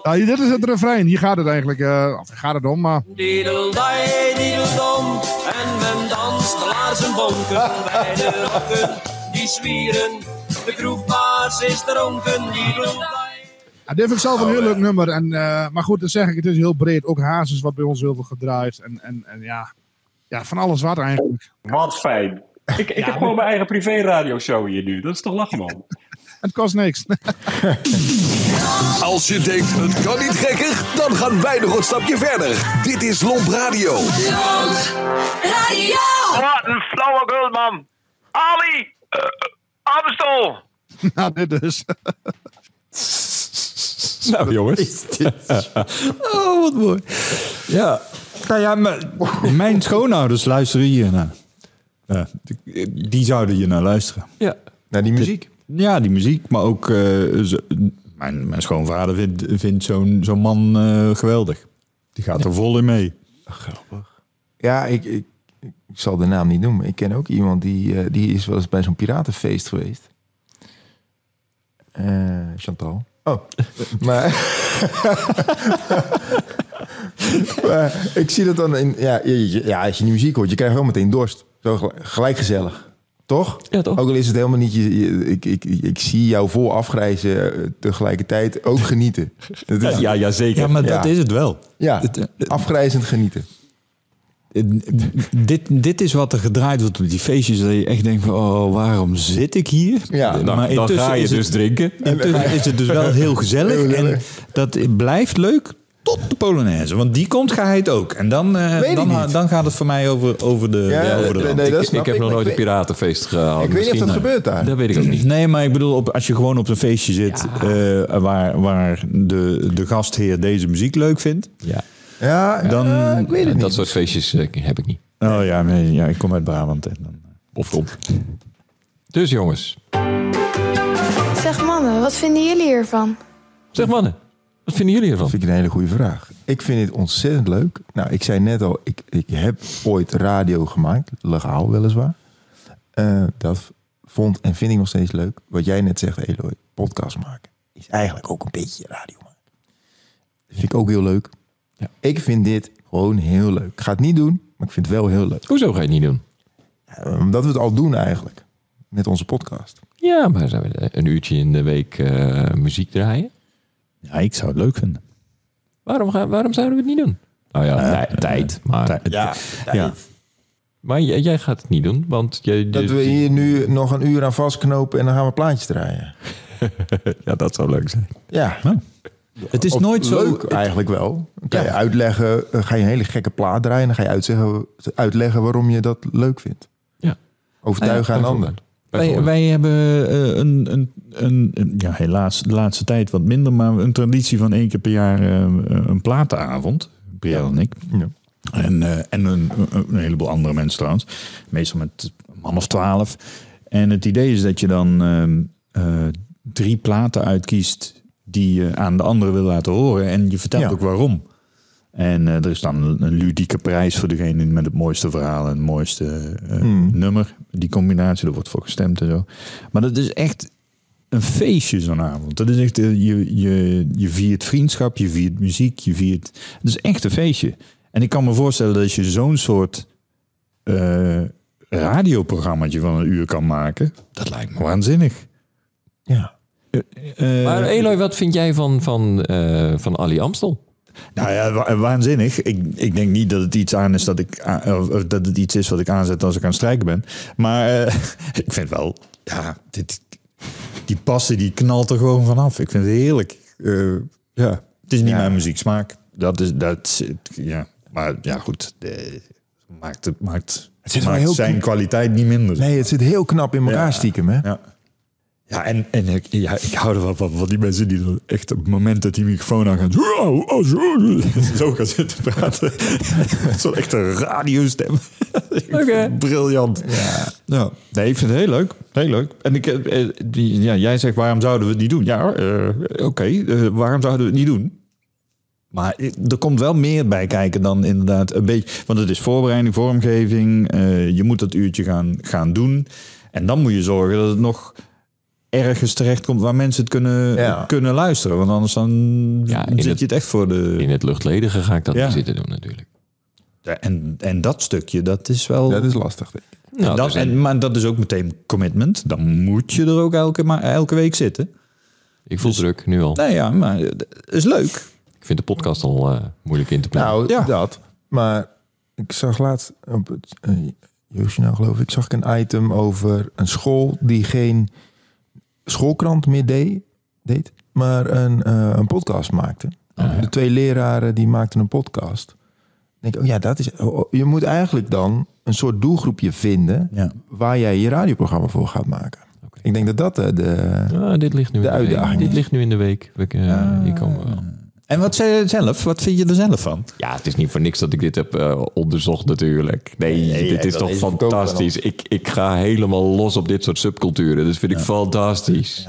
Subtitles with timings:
[0.03, 1.07] Ja, hier- dit is het refrein.
[1.07, 1.79] Hier gaat het eigenlijk.
[1.81, 3.03] eh, of gaat het om, maar...
[3.07, 5.21] Diedeldai, diedeldom.
[5.61, 9.03] En men danst de laarzen bonken bij de rokken.
[9.33, 10.11] Die zwieren,
[10.67, 12.43] de kroegbaas is dronken.
[12.53, 13.19] Diedeldai.
[13.87, 15.09] Ja, dit vind ik zelf een heel leuk nummer.
[15.09, 17.05] En, eh, maar goed, dat zeg ik, het is heel breed.
[17.05, 18.79] Ook Hazes wat bij ons heel veel gedraaid.
[18.79, 19.73] En, en, en ja,
[20.29, 21.51] ja, van alles wat eigenlijk.
[21.63, 22.43] Wat fijn.
[22.77, 25.01] Ik, ik heb gewoon mijn eigen privé radioshow hier nu.
[25.01, 25.85] Dat is toch lachen, man.
[26.41, 27.05] Het kost niks.
[29.11, 32.81] Als je denkt, het kan niet gekker, dan gaan wij nog een stapje verder.
[32.83, 33.93] Dit is Lomp Radio.
[35.43, 35.99] Radio!
[36.31, 37.87] Wat een flauwekul, man.
[38.31, 38.93] Ali!
[39.11, 39.21] Uh,
[39.83, 40.63] Amstel!
[41.15, 41.85] nou, dit dus.
[44.31, 45.07] Nou jongens.
[46.21, 47.01] Oh, wat mooi.
[47.67, 48.01] Ja,
[48.49, 48.75] nou ja,
[49.53, 51.35] mijn schoonouders luisteren hier naar.
[52.07, 54.27] Ja, die, die zouden hier naar luisteren.
[54.39, 54.55] Ja.
[54.89, 55.49] Naar die muziek.
[55.75, 56.91] Ja, die muziek, maar ook...
[56.91, 57.57] eh, zo-
[58.15, 61.67] mijn, mijn schoonvader vindt, vindt zo'n zo'n man eh, geweldig.
[62.13, 63.13] Die gaat er vol in mee.
[64.59, 65.25] Ja, ik, ik,
[65.61, 66.87] ik zal de naam niet noemen.
[66.87, 70.09] Ik ken ook iemand die, eh, die is wel eens bij zo'n piratenfeest geweest.
[71.93, 73.05] Eh, Chantal.
[73.25, 73.41] Oh,
[74.07, 74.23] maar,
[77.67, 78.95] maar ik zie dat dan in...
[78.99, 81.45] Ja, ja, als je die muziek hoort, je krijgt wel meteen dorst.
[81.63, 82.90] Zo gel- gelijk gezellig.
[83.31, 83.57] Toch?
[83.71, 83.99] Ja, toch?
[83.99, 84.75] Ook al is het helemaal niet...
[84.75, 89.33] Je, je- ik, ik, ik zie jou vol afgrijzen eh, tegelijkertijd ook genieten.
[89.67, 90.61] Het is- Ja, ja, zeker.
[90.61, 91.11] Ja, maar dat Ja.
[91.11, 91.59] is het wel.
[91.79, 93.45] ja, Het, eh, afgrijzend genieten.
[95.37, 97.59] dit, dit is wat er gedraaid wordt op die feestjes.
[97.61, 99.99] Dat je echt denkt van, oh, waarom zit ik hier?
[100.09, 101.93] Ja, Dan, dan intussen ga je dus het- drinken.
[102.03, 103.93] Intussen is het dus wel heel gezellig.
[103.93, 104.21] En
[104.53, 105.73] dat blijft leuk
[106.19, 106.97] tot de Polonaise.
[106.97, 108.13] Want die komt geheid ook.
[108.13, 111.33] En dan, eh, dan, dan gaat het voor mij over, over de, Ja, ja, over
[111.33, 113.65] de nee, nee, ik, heb ik, nog nooit een piratenfeest gehad.
[113.65, 114.65] Ik weet niet of dat Misschien, gebeurt daar.
[114.65, 115.25] Dat weet ik ook niet.
[115.25, 119.03] Nee, maar ik bedoel, op, als je gewoon op een feestje zit eh, waar, waar
[119.09, 121.49] de, de gastheer deze muziek leuk vindt.
[121.57, 121.81] Ja.
[122.21, 123.63] Ja, Dan- eh, ik weet het niet.
[123.63, 124.99] Dat soort feestjes eh, heb ik niet.
[125.19, 126.87] Oh ja, nee, ja ik kom uit Brabant.
[126.87, 127.15] En dan,
[127.55, 127.99] Of komt.
[129.07, 129.77] Dus jongens.
[131.43, 133.17] Zeg mannen, wat vinden jullie hiervan?
[133.71, 134.15] Zeg mannen.
[134.71, 135.31] Wat vinden jullie ervan?
[135.31, 136.31] Dat vind ik een hele goede vraag.
[136.45, 137.81] Ik vind het ontzettend leuk.
[137.93, 141.11] Nou, ik zei net al, ik, ik heb ooit radio gemaakt.
[141.21, 142.15] Legaal weliswaar.
[142.91, 143.73] Eh, dat
[144.05, 145.41] vond en vind ik nog steeds leuk.
[145.49, 147.51] Wat jij net zegt, Eloy, podcast maken.
[147.73, 149.41] Is eigenlijk ook een beetje radio maken.
[150.47, 151.29] Dat vind ik ook heel leuk.
[151.77, 151.87] Ja.
[152.01, 153.73] Ik vind dit gewoon heel leuk.
[153.73, 155.45] Ik ga het niet doen, maar ik vind het wel heel leuk.
[155.45, 156.21] Hoezo ga je het niet doen?
[156.87, 158.45] Ja, Omdat we het al doen eigenlijk.
[158.89, 159.81] Met onze podcast.
[159.97, 163.31] Ja, maar zijn we een uurtje in de week eh, muziek draaien?
[164.01, 165.03] Ja, ik zou het leuk vinden.
[165.83, 167.19] Waarom, gaan, waarom zouden we het niet doen?
[167.51, 168.61] Nou ja, tij- tijd.
[168.65, 169.09] Maar, Tijd.
[169.11, 169.35] Ja,
[169.73, 169.93] Ja.
[170.81, 174.07] maar jij, jij gaat het niet doen, want jij, Dat we hier nu nog een
[174.07, 176.15] uur aan vastknopen en dan gaan we plaatjes draaien.
[177.25, 178.09] Ja, dat zou leuk zijn.
[178.29, 178.57] Ja,
[179.49, 180.23] Het is nooit zo...
[180.23, 181.31] leuk eigenlijk wel.
[181.35, 183.81] Dan kan je uitleggen, eh, ga je een hele gekke plaat draaien...
[183.81, 186.69] en dan ga je uitzeggen, uitleggen waarom je dat leuk vindt.
[186.97, 187.17] Ja.
[187.61, 188.55] Overtuigen aan anderen.
[188.91, 189.71] Wij, wij hebben
[190.09, 194.39] eh, een, een, een, een- ja, helaas de laatste tijd wat minder, maar een traditie
[194.39, 195.41] van één keer per jaar eh,
[195.87, 196.89] een platenavond.
[197.19, 197.75] Brielle en ik.
[197.93, 198.09] Ja.
[198.53, 199.51] En, eh, en een,
[199.93, 201.07] heleboel andere mensen trouwens.
[201.49, 203.17] Meestal met een man of twaalf.
[203.69, 206.07] En het idee is dat je dan ehm, eh,
[206.43, 210.07] drie platen uitkiest die je aan de anderen wil laten horen.
[210.09, 210.69] En je vertelt Ja.
[210.71, 211.23] ook waarom.
[211.93, 215.51] En eh, er is dan een, ludieke prijs voor degene met het mooiste verhaal en
[215.57, 216.91] het mooiste eh, Hmm.
[216.93, 217.37] nummer.
[217.51, 219.25] Die combinatie, er wordt voor gestemd en zo.
[219.73, 220.51] Maar dat is echt
[221.09, 222.37] een feestje zo'n avond.
[222.37, 226.27] Dat is echt, eh, je, je, je viert vriendschap, je viert muziek, je viert...
[226.61, 227.55] Het is echt een feestje.
[227.91, 229.87] En ik kan me voorstellen dat je zo'n soort
[230.63, 231.23] eh
[231.69, 233.95] radioprogrammaatje van een uur kan maken.
[234.13, 235.27] Dat lijkt me waanzinnig.
[236.03, 236.39] Ja.
[236.71, 240.65] Eh, Maar Eloy, wat vind jij van, van, eh, van Ali Amstel?
[241.15, 242.43] Nou ja, wa- waanzinnig.
[242.43, 245.57] Ik, ik denk niet dat het iets aan is dat ik of, dat het iets
[245.57, 247.05] is wat ik aanzet als ik aan het strijken ben.
[247.37, 247.95] Maar eh,
[248.45, 250.01] ik vind wel, ja, dit,
[250.85, 252.59] die passen die knalt er gewoon vanaf.
[252.59, 253.37] Ik vind het heerlijk.
[253.59, 253.95] Eh,
[254.35, 254.51] ja,
[254.83, 255.17] het is niet Ja.
[255.17, 255.95] mijn muzieksmaak.
[256.15, 257.03] Dat is dat.
[257.35, 258.75] Ja, maar ja, goed.
[258.79, 259.21] De,
[259.81, 262.59] maakt het maakt, Het zit maakt heel zijn kwaliteit niet minder.
[262.59, 263.91] Nee, het zit heel knap in elkaar Ja.
[263.91, 264.39] stiekem, hè?
[264.49, 264.61] Ja.
[265.51, 268.21] Ja, en, en ik, ja, ik hou er wel van, van die mensen die dan
[268.27, 269.93] echt op het moment dat die microfoon aan gaan...
[269.93, 271.21] Zo, zo,
[271.57, 272.73] zo gaan zitten praten.
[273.59, 274.99] Zo'n echte radiostem.
[275.81, 276.17] Oké.
[276.19, 276.83] Briljant.
[276.87, 277.33] Ja.
[277.45, 277.71] ja.
[277.93, 278.73] Nee, ik vind het heel leuk.
[278.93, 279.33] Heel leuk.
[279.43, 282.05] En ik, eh, eh, die, ja, jij zegt, waarom zouden we het niet doen?
[282.05, 283.45] Ja, eh, oké.
[283.73, 284.79] waarom zouden we het niet doen?
[285.69, 285.95] Maar
[286.29, 288.83] er komt wel meer bij kijken dan inderdaad een beetje.
[288.87, 290.71] Want het is voorbereiding, vormgeving.
[290.71, 292.87] eh, je moet dat uurtje gaan, gaan doen.
[293.31, 294.75] En dan moet je zorgen dat het nog
[295.51, 297.65] ergens terechtkomt waar mensen het kunnen, Ja.
[297.67, 298.37] kunnen luisteren.
[298.39, 298.91] Want anders dan
[299.47, 300.77] Ja, zit het- je het echt voor de...
[300.79, 302.05] In het luchtledige ga ik dat Ja.
[302.05, 302.89] niet zitten doen natuurlijk.
[303.63, 305.69] Ja, En, en dat stukje, dat is wel...
[305.69, 306.81] Dat is lastig, denk ik.
[306.81, 309.09] Nou, dat, zijn- en, maar dat is ook meteen commitment.
[309.09, 311.51] Dan moet je er ook elke, ma- elke week zitten.
[312.27, 313.15] ik voel druk nu al.
[313.15, 314.85] Nee, ja, maar het is leuk.
[315.19, 317.13] Ik vind de podcast al eh, moeilijk in te plannen.
[317.15, 317.45] Nou, Ja.
[317.45, 317.79] dat.
[318.09, 318.49] Maar
[318.95, 320.69] ik zag laatst op het uh,
[321.09, 324.69] Jeugdjournaal, geloof ik, zag ik een item over een school die geen
[325.65, 326.81] schoolkrant meer deed,
[327.23, 329.69] deed maar een, eh, een podcast maakte.
[330.21, 332.37] De twee leraren die maakten een podcast.
[333.01, 333.73] Ik denk, oh ja, dat is.
[333.77, 337.11] oh, Je moet eigenlijk dan een soort doelgroepje vinden Ja.
[337.29, 339.21] waar jij je radioprogramma voor gaat maken.
[339.63, 340.85] Ik denk dat dat eh, de.
[340.95, 341.89] Ah, dit ligt nu de in de week.
[341.89, 342.35] uitdaging Dit is.
[342.35, 343.13] ligt nu in de week.
[343.15, 344.43] We, eh, hier komen we wel.
[344.91, 345.85] En wat zei je zelf?
[345.85, 346.85] Wat vind je er zelf van?
[346.97, 349.95] Ja, het is niet voor niks dat ik dit heb eh, onderzocht natuurlijk.
[349.99, 351.77] Nee, Nee, dit is toch is fantastisch.
[351.77, 354.47] Ik, ik ga helemaal los op dit soort subculturen.
[354.47, 355.89] Dat vind ik fantastisch.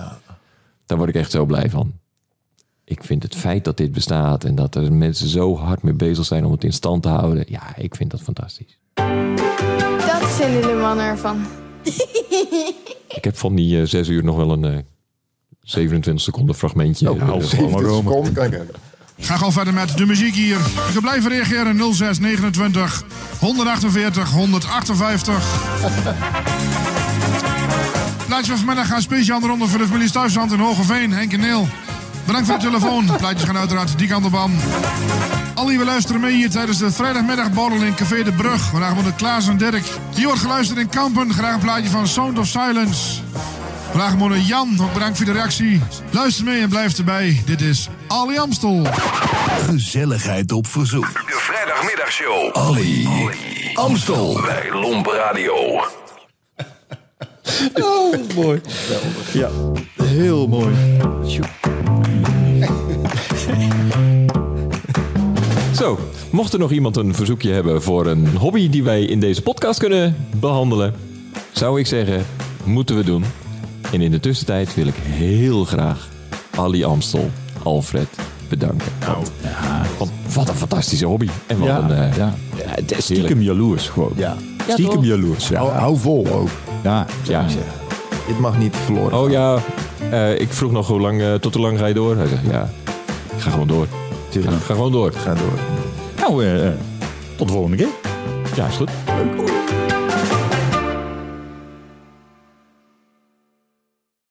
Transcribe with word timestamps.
Daar 0.85 0.97
word 0.97 1.09
ik 1.09 1.15
echt 1.15 1.31
zo 1.31 1.45
blij 1.45 1.69
van. 1.69 1.93
Ik 2.83 3.03
vind 3.03 3.23
het 3.23 3.35
feit 3.35 3.63
dat 3.63 3.77
dit 3.77 3.91
bestaat 3.91 4.43
en 4.43 4.55
dat 4.55 4.75
er 4.75 4.93
mensen 4.93 5.27
zo 5.27 5.57
hard 5.57 5.83
mee 5.83 5.93
bezig 5.93 6.25
zijn 6.25 6.45
om 6.45 6.51
het 6.51 6.63
in 6.63 6.73
stand 6.73 7.03
te 7.03 7.09
houden. 7.09 7.45
Ja, 7.47 7.75
ik 7.77 7.95
vind 7.95 8.11
dat 8.11 8.21
fantastisch. 8.21 8.77
Dat 9.97 10.29
vinden 10.29 10.61
de 10.61 10.77
mannen 10.81 11.05
ervan. 11.05 11.45
Ik 13.17 13.23
heb 13.23 13.37
van 13.37 13.55
die 13.55 13.81
eh, 13.81 13.87
zes 13.87 14.07
uur 14.07 14.23
nog 14.23 14.35
wel 14.35 14.51
een 14.51 14.65
eh 14.65 14.77
27 15.61 16.23
seconden 16.23 16.55
fragmentje. 16.55 17.11
Oh, 17.11 17.21
eh, 17.21 17.27
nou, 17.27 17.41
70 17.57 17.95
seconden 17.95 18.33
kan 18.33 18.45
ik 18.45 18.51
hebben. 18.51 18.75
Ga 19.19 19.37
gewoon 19.37 19.53
verder 19.53 19.73
met 19.73 19.97
de 19.97 20.05
muziek 20.05 20.35
hier. 20.35 20.57
Je 20.57 20.89
kunt 20.91 21.01
blijven 21.01 21.29
reageren 21.29 21.93
06 21.93 22.19
29 22.19 23.03
148 23.39 24.29
158. 24.29 25.43
Plaatjes 28.25 28.47
van 28.47 28.57
vanmiddag 28.57 28.87
gaan 28.87 29.01
speciaal 29.01 29.35
aan 29.35 29.41
de 29.41 29.47
ronde 29.47 29.67
voor 29.67 29.79
de 29.79 29.85
familie 29.85 30.07
Stuifzand 30.07 30.51
in 30.51 30.59
Hogeveen, 30.59 31.11
Henk 31.11 31.33
en 31.33 31.39
Neel. 31.39 31.67
Bedankt 32.25 32.47
voor 32.47 32.59
de 32.59 32.65
telefoon. 32.65 33.05
Plaatjes 33.17 33.43
gaan 33.43 33.57
uiteraard 33.57 33.97
die 33.97 34.07
kant 34.07 34.25
op 34.25 34.35
aan. 34.35 34.59
Al 35.55 35.65
die 35.65 35.77
we 35.77 35.85
luisteren 35.85 36.21
mee 36.21 36.35
hier 36.35 36.49
tijdens 36.49 36.77
de 36.77 36.91
vrijdagmiddagborrel 36.91 37.81
in 37.81 37.95
Café 37.95 38.23
de 38.23 38.31
Brug. 38.31 38.61
Vandaag 38.61 38.93
worden 38.93 39.15
Klaas 39.15 39.47
en 39.47 39.57
Dirk. 39.57 39.83
Hier 40.15 40.25
wordt 40.25 40.41
geluisterd 40.41 40.79
in 40.79 40.89
Kampen. 40.89 41.33
Graag 41.33 41.53
een 41.53 41.59
plaatje 41.59 41.89
van 41.89 42.07
Sound 42.07 42.39
of 42.39 42.47
Silence. 42.47 43.21
Vraag 43.91 44.17
moeder 44.17 44.37
Jan, 44.37 44.77
ook 44.81 44.93
bedankt 44.93 45.17
voor 45.17 45.25
de 45.25 45.31
reactie. 45.31 45.81
Luister 46.11 46.45
mee 46.45 46.61
en 46.61 46.69
blijf 46.69 46.97
erbij. 46.97 47.41
Dit 47.45 47.61
is 47.61 47.89
Ali 48.11 48.37
Amstel. 48.37 48.81
Gezelligheid 49.65 50.51
op 50.51 50.67
verzoek. 50.67 51.13
De 51.13 51.37
vrijdagmiddagshow. 51.39 52.55
Ali. 52.57 53.07
Amstel. 53.73 54.41
Bij 54.41 54.71
Lomp 54.71 55.05
Radio. 55.05 55.53
Oh, 57.73 58.15
mooi. 58.35 58.61
Ja, 59.33 59.49
heel 60.03 60.47
mooi. 60.47 60.75
Zo, 65.75 65.99
mocht 66.31 66.53
er 66.53 66.59
nog 66.59 66.71
iemand 66.71 66.97
een 66.97 67.15
verzoekje 67.15 67.51
hebben 67.51 67.81
voor 67.81 68.05
een 68.05 68.35
hobby 68.37 68.69
die 68.69 68.83
wij 68.83 69.03
in 69.03 69.19
deze 69.19 69.41
podcast 69.41 69.79
kunnen 69.79 70.27
behandelen, 70.35 70.95
zou 71.51 71.79
ik 71.79 71.87
zeggen, 71.87 72.25
moeten 72.63 72.95
we 72.95 73.03
doen. 73.03 73.25
En 73.91 74.01
in 74.01 74.11
de 74.11 74.19
tussentijd 74.19 74.75
wil 74.75 74.87
ik 74.87 74.95
heel 74.97 75.65
graag 75.65 76.07
Ali 76.55 76.83
Amstel, 76.83 77.31
Alfred, 77.63 78.07
bedanken. 78.49 78.91
Want, 79.07 79.31
want 79.97 80.11
wat 80.33 80.49
een 80.49 80.55
fantastische 80.55 81.05
hobby. 81.05 81.27
En 81.47 81.57
wat 81.59 81.67
Ja, 81.67 81.77
een... 81.77 81.91
eh, 81.91 82.15
ja. 82.17 82.33
Ja, 82.87 82.99
stiekem 82.99 83.41
jaloers 83.41 83.89
gewoon. 83.89 84.11
Ja. 84.15 84.35
Stiekem 84.67 84.95
toch? 84.95 85.05
jaloers, 85.05 85.47
ja. 85.47 85.57
Hou, 85.59 85.71
hou 85.71 85.97
vol 85.97 86.27
ook. 86.31 86.49
Ja, 86.83 87.05
ja. 87.23 87.45
Dit 88.27 88.39
mag 88.39 88.57
niet 88.57 88.75
verloren. 88.85 89.17
Oh 89.19 89.29
ja, 89.29 89.57
eh, 90.11 90.39
ik 90.39 90.53
vroeg 90.53 90.71
nog 90.71 90.87
hoe 90.87 90.99
lang, 90.99 91.21
eh, 91.21 91.33
tot 91.33 91.53
hoe 91.53 91.63
lang 91.63 91.77
ga 91.79 91.85
je 91.85 91.93
door? 91.93 92.17
Hij 92.17 92.27
zegt, 92.27 92.41
ja, 92.51 92.69
ik 93.35 93.41
ga 93.41 93.49
gewoon 93.51 93.67
door. 93.67 93.87
Ga 94.65 94.73
gewoon 94.73 94.91
door. 94.91 95.11
Ga 95.13 95.33
door. 95.33 95.59
Nou, 96.19 96.45
eh, 96.45 96.69
tot 97.35 97.47
de 97.47 97.53
volgende 97.53 97.77
keer. 97.77 97.87
Ja, 98.55 98.67
is 98.67 98.75
goed. 98.75 98.89
Leuk. 99.07 99.50